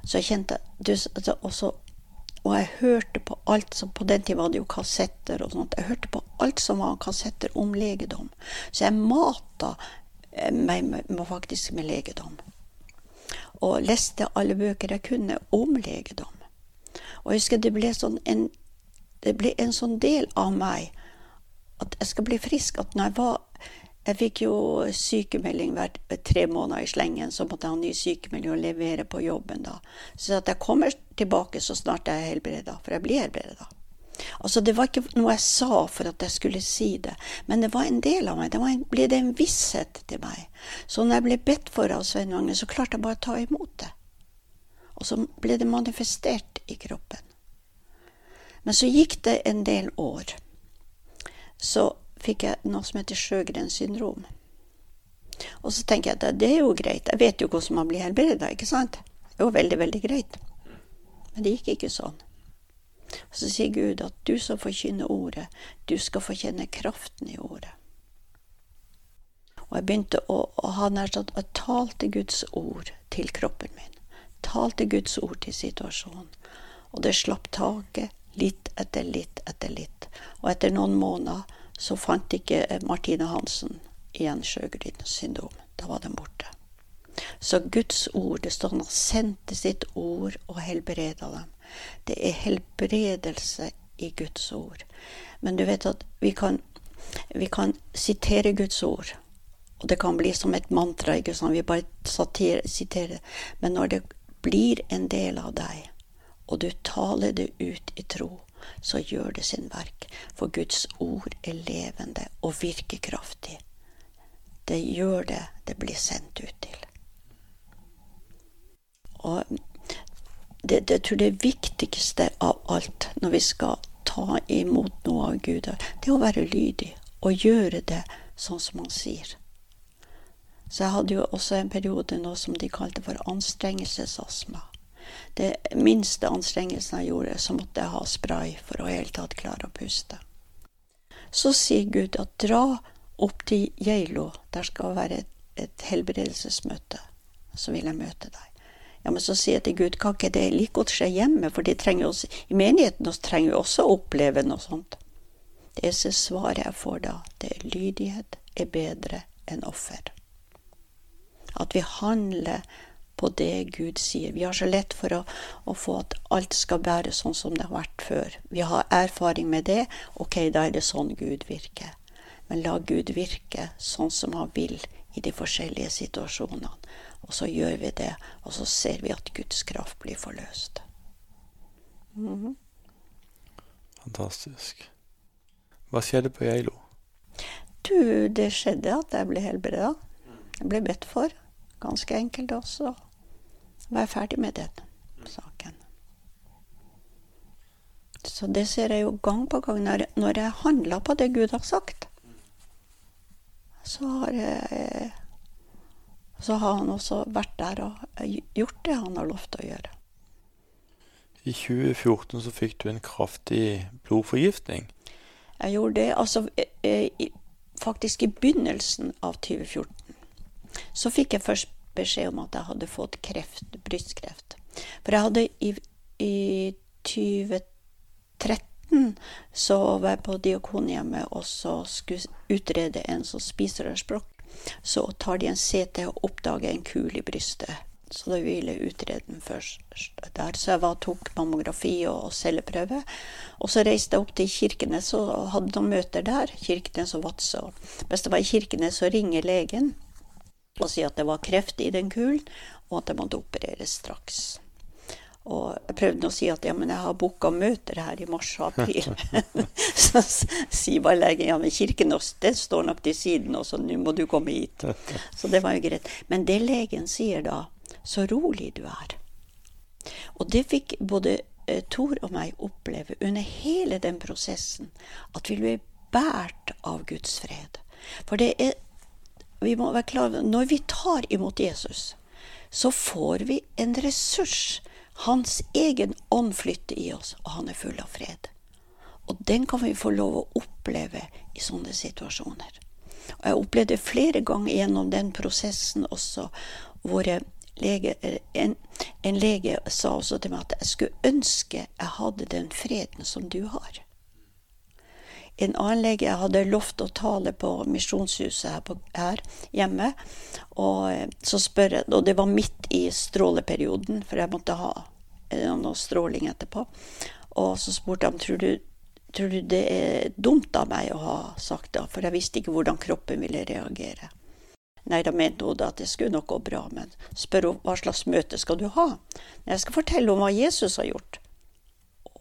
så 0.07 0.21
kjente 0.23 0.57
jeg 0.87 0.97
altså, 1.15 1.35
også, 1.41 1.71
Og 2.43 2.55
jeg 2.55 2.69
hørte 2.79 3.19
på 3.19 3.37
alt 3.45 3.75
som 3.75 3.89
På 3.89 4.03
den 4.03 4.21
tiden 4.21 4.37
var 4.37 4.49
det 4.49 4.57
jo 4.57 4.65
kassetter 4.65 5.43
og 5.43 5.51
sånt. 5.51 5.75
Jeg 5.77 5.85
hørte 5.85 6.07
på 6.07 6.23
alt 6.39 6.59
som 6.59 6.79
var 6.79 6.97
kassetter 7.01 7.49
om 7.57 7.73
legedom. 7.73 8.31
Så 8.71 8.85
jeg 8.85 8.93
mata 8.93 9.75
eh, 10.31 10.53
meg 10.53 10.83
med, 10.83 11.25
faktisk 11.27 11.71
med 11.71 11.85
legedom. 11.85 12.39
Og 13.61 13.81
leste 13.85 14.27
alle 14.35 14.55
bøker 14.55 14.91
jeg 14.91 15.05
kunne 15.05 15.37
om 15.51 15.75
legedom. 15.75 16.33
Og 17.23 17.33
jeg 17.33 17.43
husker 17.43 17.61
det 17.61 17.73
ble 17.73 17.93
sånn 17.93 18.17
en 18.25 18.49
det 19.21 19.35
ble 19.37 19.53
en 19.61 19.73
sånn 19.73 19.99
del 20.01 20.25
av 20.33 20.49
meg 20.55 20.89
at 21.81 21.95
jeg 21.99 22.07
skal 22.09 22.25
bli 22.25 22.39
frisk. 22.41 22.79
At 22.81 22.95
når 22.95 23.09
jeg 23.09 23.17
var 23.17 23.37
Jeg 24.01 24.17
fikk 24.17 24.41
jo 24.47 24.53
sykemelding 24.97 25.75
hvert 25.77 25.99
tre 26.25 26.47
måneder 26.49 26.81
i 26.81 26.89
slengen, 26.89 27.31
så 27.31 27.45
måtte 27.45 27.67
jeg 27.67 27.75
ha 27.75 27.81
ny 27.81 27.91
sykemelding 27.93 28.55
og 28.55 28.63
levere 28.63 29.05
på 29.05 29.21
jobben 29.21 29.61
da. 29.67 29.75
Så 30.15 30.39
at 30.39 30.49
jeg 30.49 30.61
kommer 30.63 30.95
tilbake 31.19 31.61
så 31.61 31.77
snart 31.77 32.09
jeg 32.09 32.17
er 32.17 32.31
helbreda, 32.31 32.79
for 32.81 32.95
jeg 32.95 33.05
blir 33.05 33.21
helbreda. 33.21 33.69
Altså, 34.39 34.61
det 34.61 34.73
var 34.77 34.89
ikke 34.89 35.03
noe 35.17 35.35
jeg 35.35 35.43
sa 35.45 35.85
for 35.89 36.09
at 36.09 36.25
jeg 36.25 36.33
skulle 36.33 36.61
si 36.65 36.95
det, 37.01 37.13
men 37.45 37.61
det 37.61 37.71
var 37.73 37.87
en 37.87 38.01
del 38.01 38.29
av 38.29 38.39
meg. 38.41 38.51
Det 38.53 38.61
en, 38.61 38.83
ble 38.89 39.07
det 39.09 39.19
en 39.21 39.33
visshet 39.37 40.01
til 40.09 40.21
meg. 40.23 40.47
Så 40.87 41.05
når 41.05 41.19
jeg 41.19 41.27
ble 41.27 41.39
bedt 41.51 41.73
for 41.73 41.93
av 41.93 42.05
Svein 42.07 42.33
Magne, 42.33 42.57
så 42.57 42.69
klarte 42.69 42.97
jeg 42.97 43.05
bare 43.05 43.19
å 43.19 43.25
ta 43.27 43.37
imot 43.41 43.73
det. 43.83 43.91
Og 44.97 45.07
så 45.07 45.17
ble 45.41 45.57
det 45.57 45.69
manifestert 45.69 46.61
i 46.69 46.77
kroppen. 46.81 47.21
Men 48.65 48.77
så 48.77 48.89
gikk 48.89 49.21
det 49.25 49.41
en 49.49 49.63
del 49.65 49.89
år. 49.97 50.35
Så 51.57 51.87
fikk 52.21 52.45
jeg 52.47 52.71
noe 52.71 52.85
som 52.85 53.01
heter 53.01 53.17
Sjøgrens 53.17 53.79
syndrom. 53.81 54.25
Og 55.65 55.73
så 55.73 55.83
tenker 55.87 56.11
jeg 56.11 56.19
at 56.21 56.39
det 56.39 56.49
er 56.51 56.61
jo 56.61 56.73
greit. 56.77 57.09
Jeg 57.09 57.19
vet 57.21 57.41
jo 57.41 57.49
hvordan 57.49 57.79
man 57.79 57.89
blir 57.89 58.03
helbreda, 58.05 58.51
ikke 58.53 58.69
sant? 58.69 58.99
Det 59.31 59.41
jo 59.41 59.53
veldig, 59.55 59.77
veldig 59.79 60.01
greit. 60.03 60.37
Men 61.33 61.45
det 61.45 61.55
gikk 61.55 61.75
ikke 61.75 61.89
sånn. 61.89 62.17
Og 63.11 63.35
så 63.35 63.49
sier 63.51 63.73
Gud 63.75 64.03
at 64.05 64.15
du 64.27 64.37
som 64.39 64.59
forkynner 64.61 65.11
ordet, 65.11 65.47
du 65.89 65.97
skal 65.99 66.23
få 66.23 66.35
kjenne 66.37 66.67
kraften 66.71 67.31
i 67.31 67.39
ordet. 67.41 67.73
Og 69.69 69.77
jeg 69.79 69.87
begynte 69.87 70.19
å, 70.27 70.43
å 70.51 70.73
ha 70.75 70.89
nær 70.91 71.11
sagt 71.15 71.31
Jeg 71.35 71.47
talte 71.55 72.09
Guds 72.11 72.43
ord 72.51 72.91
til 73.09 73.31
kroppen 73.31 73.71
min. 73.77 73.93
Talte 74.43 74.85
Guds 74.85 75.17
ord 75.23 75.39
til 75.45 75.55
situasjonen. 75.55 76.27
Og 76.91 77.03
det 77.05 77.15
slapp 77.15 77.47
taket 77.55 78.11
litt 78.35 78.71
etter 78.79 79.07
litt 79.07 79.39
etter 79.47 79.71
litt. 79.71 80.09
Og 80.41 80.51
etter 80.51 80.75
noen 80.75 80.97
måneder 80.99 81.47
så 81.81 81.97
fant 81.97 82.33
ikke 82.37 82.65
Martine 82.85 83.25
Hansen 83.31 83.79
igjen 84.13 84.43
Sjøgrens 84.45 85.15
syndrom. 85.17 85.53
Da 85.75 85.87
var 85.89 86.03
den 86.03 86.13
borte. 86.15 86.45
Så 87.39 87.59
Guds 87.59 88.07
ord, 88.13 88.41
det 88.41 88.53
står 88.53 88.75
han 88.75 88.83
sendte 88.85 89.55
sitt 89.57 89.85
ord 89.97 90.37
og 90.47 90.61
helbreda 90.61 91.31
dem. 91.33 91.49
Det 92.05 92.17
er 92.19 92.37
helbredelse 92.43 93.71
i 93.97 94.11
Guds 94.17 94.51
ord. 94.51 94.83
Men 95.39 95.57
du 95.57 95.65
vet 95.65 95.85
at 95.89 96.05
vi 96.19 96.31
kan, 96.37 96.61
vi 97.35 97.49
kan 97.51 97.73
sitere 97.93 98.53
Guds 98.53 98.83
ord, 98.83 99.15
og 99.81 99.89
det 99.89 99.97
kan 99.99 100.17
bli 100.17 100.33
som 100.37 100.53
et 100.53 100.69
mantra. 100.69 101.15
ikke 101.17 101.33
sant? 101.33 101.53
Vi 101.53 101.61
bare 101.61 101.83
siterer. 102.65 103.17
Men 103.59 103.73
når 103.73 103.87
det 103.87 104.01
blir 104.41 104.81
en 104.89 105.07
del 105.07 105.37
av 105.41 105.55
deg, 105.57 105.89
og 106.47 106.61
du 106.61 106.69
taler 106.83 107.31
det 107.31 107.49
ut 107.59 107.91
i 107.95 108.03
tro, 108.03 108.41
så 108.81 108.99
gjør 108.99 109.31
det 109.35 109.45
sin 109.45 109.69
verk. 109.73 110.07
For 110.35 110.47
Guds 110.47 110.87
ord 110.99 111.35
er 111.43 111.53
levende 111.53 112.27
og 112.41 112.55
virkekraftig. 112.61 113.59
Det 114.67 114.79
gjør 114.79 115.23
det 115.23 115.43
det 115.67 115.77
blir 115.77 115.95
sendt 115.95 116.39
ut 116.39 116.55
til. 116.61 116.77
Og 119.21 119.43
det, 120.63 120.87
det 120.87 120.89
jeg 120.89 121.03
tror 121.03 121.17
det 121.17 121.43
viktigste 121.43 122.29
av 122.39 122.61
alt 122.69 123.09
når 123.21 123.29
vi 123.29 123.39
skal 123.39 123.77
ta 124.05 124.39
imot 124.47 125.05
noe 125.05 125.27
av 125.31 125.37
Gud, 125.45 125.69
det 125.69 126.07
er 126.07 126.15
å 126.15 126.21
være 126.21 126.47
lydig 126.49 126.95
og 127.21 127.45
gjøre 127.45 127.81
det 127.81 128.01
sånn 128.35 128.59
som 128.59 128.81
han 128.81 128.91
sier. 128.93 129.37
Så 130.71 130.85
jeg 130.85 130.93
hadde 130.95 131.15
jo 131.17 131.27
også 131.35 131.57
en 131.57 131.69
periode 131.69 132.17
nå 132.17 132.33
som 132.39 132.55
de 132.55 132.69
kalte 132.71 133.03
for 133.03 133.19
anstrengelsesastma. 133.29 134.61
Det 135.33 135.55
minste 135.75 136.29
anstrengelsen 136.29 136.99
jeg 136.99 137.11
gjorde, 137.11 137.37
så 137.37 137.55
måtte 137.57 137.83
jeg 137.83 137.93
ha 137.95 138.03
spray 138.05 138.55
for 138.65 138.81
å 138.81 138.89
i 138.89 138.97
hele 138.99 139.15
tatt 139.15 139.35
klare 139.39 139.67
å 139.67 139.75
puste. 139.75 140.19
Så 141.31 141.53
sier 141.55 141.87
Gud 141.87 142.17
at 142.19 142.33
dra 142.43 142.79
opp 143.21 143.45
til 143.47 143.69
Geilo, 143.79 144.31
der 144.51 144.67
skal 144.67 144.95
være 144.97 145.21
et, 145.23 145.33
et 145.55 145.85
helbredelsesmøte. 145.87 146.99
Så 147.55 147.71
vil 147.75 147.87
jeg 147.87 147.99
møte 147.99 148.31
deg. 148.31 148.47
Ja, 149.03 149.11
Men 149.11 149.21
så 149.21 149.35
sier 149.35 149.59
jeg 149.59 149.63
til 149.63 149.77
Gud, 149.79 149.97
kan 149.99 150.15
ikke 150.15 150.29
det 150.29 150.51
like 150.53 150.75
godt 150.77 150.93
skje 150.93 151.07
hjemme? 151.09 151.49
For 151.49 151.65
også, 152.07 152.27
i 152.49 152.53
menigheten 152.53 153.07
også 153.07 153.21
trenger 153.21 153.51
vi 153.51 153.57
også 153.57 153.85
å 153.85 153.95
oppleve 153.95 154.43
noe 154.45 154.61
sånt. 154.61 154.97
Det 155.75 155.87
eneste 155.87 156.11
svaret 156.11 156.65
jeg 156.65 156.75
får 156.75 156.99
da, 157.07 157.15
det 157.39 157.51
er 157.55 157.67
lydighet 157.73 158.37
er 158.59 158.67
bedre 158.71 159.23
enn 159.47 159.63
offer. 159.67 160.11
At 161.55 161.75
vi 161.75 161.83
handler 161.83 162.61
på 163.21 163.29
det 163.37 163.77
Gud 163.77 164.01
sier. 164.01 164.33
Vi 164.33 164.43
har 164.43 164.53
så 164.57 164.65
lett 164.65 164.95
for 164.97 165.13
å, 165.13 165.21
å, 165.69 165.75
få 165.77 165.99
at 166.01 166.15
alt 166.33 166.57
skal 166.57 166.81
være 166.85 167.13
sånn 167.13 167.37
som 167.37 167.53
det 167.53 167.67
har 167.67 167.75
vært 167.75 168.05
før. 168.07 168.37
Vi 168.49 168.65
har 168.65 168.87
erfaring 168.89 169.51
med 169.53 169.67
det. 169.69 169.85
Ok, 170.17 170.39
da 170.55 170.65
er 170.65 170.73
det 170.73 170.81
sånn 170.87 171.13
Gud 171.19 171.45
virker. 171.49 171.93
Men 172.49 172.63
la 172.65 172.79
Gud 172.79 173.13
virke 173.15 173.69
sånn 173.77 174.09
som 174.11 174.33
han 174.35 174.49
vil 174.57 174.79
i 175.13 175.21
de 175.21 175.33
forskjellige 175.35 175.91
situasjonene. 176.01 176.71
Og 177.27 177.35
så 177.37 177.45
gjør 177.45 177.77
vi 177.83 177.91
det, 178.01 178.15
og 178.41 178.55
så 178.57 178.65
ser 178.65 179.05
vi 179.05 179.13
at 179.13 179.29
Guds 179.37 179.61
kraft 179.69 179.99
blir 180.01 180.17
forløst. 180.17 180.81
Mm 182.15 182.41
-hmm. 182.41 182.55
Fantastisk. 184.03 184.89
Hva 185.91 186.01
skjedde 186.01 186.29
på 186.29 186.43
Geilo? 186.43 186.73
Du, 187.87 188.27
det 188.27 188.51
skjedde 188.53 188.97
at 188.97 189.13
jeg 189.13 189.27
ble 189.27 189.39
helbreda. 189.39 189.93
Jeg 190.59 190.69
ble 190.69 190.81
bedt 190.81 191.05
for. 191.05 191.29
Ganske 191.79 192.15
enkelt 192.15 192.51
også. 192.51 192.93
Var 193.91 194.05
jeg 194.05 194.09
ferdig 194.09 194.39
med 194.39 194.55
den 194.55 195.27
saken. 195.27 195.75
Så 198.25 198.47
det 198.47 198.67
ser 198.67 198.93
jeg 198.93 199.03
jo 199.03 199.17
gang 199.23 199.47
på 199.49 199.59
gang. 199.59 199.81
Når, 199.83 200.05
når 200.15 200.39
jeg 200.39 200.51
handler 200.63 200.99
på 200.99 201.13
det 201.13 201.33
Gud 201.35 201.51
har 201.51 201.65
sagt, 201.65 202.07
så 203.83 204.07
har 204.07 204.31
jeg 204.31 205.11
så 206.41 206.53
har 206.57 206.73
han 206.79 206.89
også 206.89 207.23
vært 207.29 207.53
der 207.59 207.83
og 207.85 208.21
gjort 208.55 208.77
det 208.85 208.95
han 208.97 209.17
har 209.17 209.27
lovt 209.29 209.59
å 209.59 209.65
gjøre. 209.65 209.91
I 211.43 211.53
2014 211.53 212.41
så 212.45 212.53
fikk 212.53 212.79
du 212.81 212.89
en 212.89 213.01
kraftig 213.01 213.89
blodforgiftning. 214.05 214.87
Jeg 215.61 215.75
gjorde 215.75 215.95
det. 215.99 216.07
Altså, 216.17 216.47
faktisk 217.81 218.23
i 218.23 218.31
begynnelsen 218.33 219.13
av 219.21 219.37
2014 219.45 220.17
så 220.93 221.11
fikk 221.11 221.33
jeg 221.35 221.43
først 221.43 221.71
beskjed 221.97 222.31
om 222.31 222.39
at 222.45 222.55
jeg 222.55 222.67
hadde 222.69 222.89
fått 222.89 223.19
kreft, 223.25 223.75
brystkreft. 223.87 224.55
For 225.03 225.15
jeg 225.15 225.27
hadde 225.27 225.47
i, 225.59 225.73
i 226.21 226.35
2013 227.07 229.15
så 229.53 229.97
var 229.97 230.15
jeg 230.15 230.23
på 230.25 230.37
Diakonhjemmet 230.37 231.31
og 231.31 231.45
så 231.47 231.81
skulle 231.87 232.27
utrede 232.51 233.03
en 233.11 233.23
som 233.27 233.43
spiserørsbrokk. 233.43 234.27
Så 234.83 235.05
tar 235.17 235.39
de 235.41 235.47
en 235.47 235.57
CT 235.57 236.05
og 236.09 236.25
oppdager 236.27 236.71
en 236.71 236.83
kul 236.85 237.15
i 237.17 237.23
brystet. 237.25 237.71
Så 238.11 238.33
da 238.33 238.41
ville 238.43 238.73
jeg 238.73 238.91
utrede 238.91 239.23
den 239.27 239.41
først 239.41 239.79
der. 240.35 240.57
Så 240.59 240.73
jeg 240.73 240.81
var, 240.83 240.97
tok 240.99 241.31
mammografi 241.37 241.93
og 242.11 242.33
celleprøve. 242.35 242.99
Og 243.63 243.71
så 243.71 243.85
reiste 243.87 244.17
jeg 244.17 244.25
opp 244.25 244.33
til 244.35 244.51
Kirkenes 244.51 245.13
og 245.15 245.53
hadde 245.53 245.71
noen 245.71 245.93
møter 245.95 246.25
der. 246.27 246.51
Kirkenes 246.59 247.15
og 247.15 247.23
Vadsø. 247.23 247.63
Hvis 248.09 248.25
det 248.25 248.33
var 248.33 248.43
i 248.43 248.49
Kirkenes, 248.51 248.99
så 248.99 249.09
ringer 249.13 249.47
legen 249.47 249.93
og 250.79 250.89
si 250.89 251.03
at 251.05 251.17
det 251.19 251.27
var 251.27 251.43
kreft 251.43 251.81
i 251.81 251.91
den 251.93 252.09
kulen, 252.09 252.45
og 252.89 253.01
at 253.01 253.11
det 253.11 253.17
måtte 253.19 253.39
opereres 253.39 253.97
straks. 254.01 254.41
Og 255.49 255.73
jeg 255.73 255.97
prøvde 255.97 256.29
å 256.29 256.33
si 256.33 256.51
at 256.53 256.65
ja, 256.67 256.73
men 256.77 256.91
jeg 256.93 257.01
har 257.01 257.15
booka 257.17 257.49
møter 257.49 257.97
her 257.97 258.19
i 258.21 258.27
mars 258.29 258.51
og 258.61 258.75
april. 258.75 259.07
så 260.05 260.21
sier 260.21 261.01
bare 261.01 261.17
legen 261.17 261.49
ja, 261.49 261.57
men 261.61 261.73
Kirkenes 261.73 262.35
det 262.43 262.53
står 262.59 262.85
nok 262.91 263.01
til 263.05 263.17
siden, 263.17 263.57
og 263.57 263.65
så 263.65 263.79
nå 263.81 263.97
må 264.03 264.13
du 264.17 264.27
komme 264.29 264.53
hit. 264.53 264.85
Så 265.37 265.49
det 265.49 265.63
var 265.65 265.73
jo 265.75 265.85
greit. 265.87 266.09
Men 266.29 266.45
det 266.45 266.59
legen 266.61 267.07
sier 267.09 267.41
da, 267.45 267.63
så 268.03 268.27
rolig 268.29 268.71
du 268.77 268.83
er. 268.85 269.15
Og 270.37 270.49
det 270.53 270.67
fikk 270.69 270.95
både 270.99 271.39
eh, 271.65 271.81
Tor 271.89 272.17
og 272.21 272.33
meg 272.33 272.57
oppleve 272.61 273.17
under 273.21 273.41
hele 273.41 273.97
den 274.01 274.21
prosessen, 274.21 274.91
at 275.37 275.49
vi 275.49 275.57
ble 275.57 275.75
båret 276.13 276.75
av 276.85 277.05
Guds 277.09 277.39
fred. 277.41 277.81
For 278.29 278.37
det 278.37 278.53
er 278.61 278.77
vi 279.65 279.75
må 279.77 279.91
være 279.93 280.09
klar 280.09 280.41
Når 280.41 280.65
vi 280.65 280.79
tar 280.87 281.25
imot 281.29 281.59
Jesus, 281.59 282.15
så 282.69 282.91
får 282.91 283.45
vi 283.49 283.61
en 283.75 283.93
ressurs. 283.95 284.81
Hans 285.13 285.61
egen 285.73 286.15
ånd 286.29 286.55
flytter 286.55 286.99
i 286.99 287.11
oss, 287.13 287.35
og 287.43 287.51
han 287.51 287.69
er 287.69 287.77
full 287.77 287.99
av 288.01 288.09
fred. 288.09 288.49
Og 289.29 289.37
den 289.39 289.67
kan 289.69 289.83
vi 289.83 289.93
få 289.95 290.09
lov 290.09 290.37
å 290.37 290.47
oppleve 290.57 291.21
i 291.53 291.61
sånne 291.61 291.93
situasjoner. 291.93 292.79
Og 293.37 293.45
jeg 293.45 293.59
opplevde 293.59 293.97
flere 294.01 294.41
ganger 294.41 294.73
gjennom 294.73 295.11
den 295.13 295.31
prosessen 295.35 296.07
også 296.09 296.47
hvor 297.05 297.27
lege, 297.81 298.15
en, 298.53 298.75
en 299.21 299.39
lege 299.39 299.77
sa 299.87 300.15
også 300.17 300.39
til 300.41 300.55
meg 300.55 300.65
at 300.65 300.79
jeg 300.79 300.89
skulle 300.93 301.27
ønske 301.33 301.85
jeg 301.85 302.15
hadde 302.17 302.49
den 302.49 302.71
freden 302.73 303.25
som 303.25 303.49
du 303.49 303.63
har 303.73 304.01
en 305.65 305.75
annen 305.79 306.03
lege 306.03 306.27
jeg 306.27 306.41
hadde 306.41 306.63
lovt 306.69 307.01
å 307.03 307.09
tale 307.15 307.53
på 307.53 307.73
Misjonshuset 307.89 308.71
her, 308.71 309.01
her, 309.17 309.41
hjemme. 309.75 310.11
Og, 310.75 311.11
eh, 311.11 311.27
jeg, 311.27 312.03
og 312.07 312.21
det 312.25 312.37
var 312.37 312.49
midt 312.49 312.89
i 312.89 313.05
stråleperioden, 313.13 314.23
for 314.27 314.41
jeg 314.41 314.53
måtte 314.53 314.77
ha 314.79 314.93
eh, 315.49 315.69
noe 315.77 315.97
stråling 315.97 316.49
etterpå. 316.51 316.85
Og 317.61 317.75
så 317.79 317.93
spurte 317.93 318.29
han 318.29 318.39
tror 318.41 318.61
du 318.61 318.71
tror 319.31 319.49
du 319.49 319.61
det 319.61 319.83
er 319.87 320.33
dumt 320.35 320.75
av 320.75 320.89
meg 320.91 321.11
å 321.15 321.19
ha 321.21 321.37
sagt 321.55 321.93
det, 321.95 322.03
for 322.11 322.25
jeg 322.25 322.35
visste 322.35 322.59
ikke 322.59 322.73
hvordan 322.75 322.99
kroppen 322.99 323.43
ville 323.43 323.63
reagere. 323.67 324.27
Nei, 325.09 325.23
da 325.25 325.31
mente 325.33 325.65
hun 325.65 325.79
at 325.81 325.97
det 325.97 326.09
skulle 326.11 326.35
nok 326.35 326.49
gå 326.51 326.59
bra, 326.67 326.83
men 326.93 327.09
spør 327.37 327.69
hun 327.69 327.79
hva 327.85 327.95
slags 327.97 328.25
møte 328.29 328.59
skal 328.61 328.77
du 328.77 328.85
ha? 328.93 329.07
Jeg 329.65 329.81
skal 329.81 329.97
fortelle 330.01 330.33
om 330.33 330.43
hva 330.43 330.51
Jesus 330.53 330.99
har 331.01 331.09
gjort. 331.09 331.39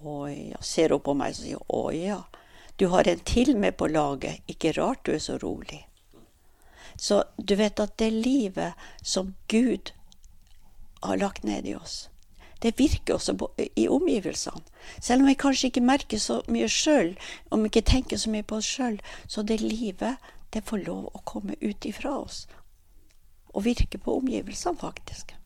Og 0.01 0.29
jeg 0.33 0.61
ser 0.65 0.93
hun 0.93 1.05
på 1.05 1.15
meg 1.17 1.33
og 1.33 1.41
sier 1.41 1.65
å 1.69 1.83
ja. 1.95 2.21
Du 2.81 2.87
har 2.87 3.09
en 3.09 3.19
til 3.19 3.57
med 3.57 3.73
på 3.77 3.87
laget. 3.87 4.41
Ikke 4.49 4.73
rart 4.73 5.07
du 5.07 5.13
er 5.13 5.19
så 5.19 5.37
rolig. 5.37 5.87
Så 6.97 7.23
du 7.49 7.55
vet 7.55 7.81
at 7.81 7.99
det 7.99 8.13
livet 8.13 8.73
som 9.03 9.35
Gud 9.49 9.93
har 11.03 11.17
lagt 11.17 11.45
ned 11.45 11.67
i 11.67 11.75
oss, 11.75 12.11
det 12.63 12.79
virker 12.79 13.15
også 13.15 13.49
i 13.77 13.89
omgivelsene. 13.89 14.61
Selv 15.01 15.23
om 15.23 15.29
vi 15.29 15.35
kanskje 15.35 15.67
ikke 15.67 15.81
merker 15.81 16.19
så 16.19 16.43
mye 16.49 16.69
sjøl, 16.69 17.15
om 17.51 17.63
vi 17.63 17.73
ikke 17.73 17.89
tenker 17.89 18.17
så 18.17 18.31
mye 18.31 18.45
på 18.45 18.57
oss 18.61 18.69
sjøl, 18.69 19.01
så 19.29 19.43
det 19.43 19.61
livet, 19.61 20.17
det 20.53 20.65
får 20.65 20.85
lov 20.85 21.09
å 21.15 21.23
komme 21.25 21.57
ut 21.61 21.85
ifra 21.85 22.19
oss. 22.21 22.47
Og 23.55 23.65
virke 23.65 23.99
på 23.99 24.17
omgivelsene, 24.17 24.77
faktisk. 24.77 25.40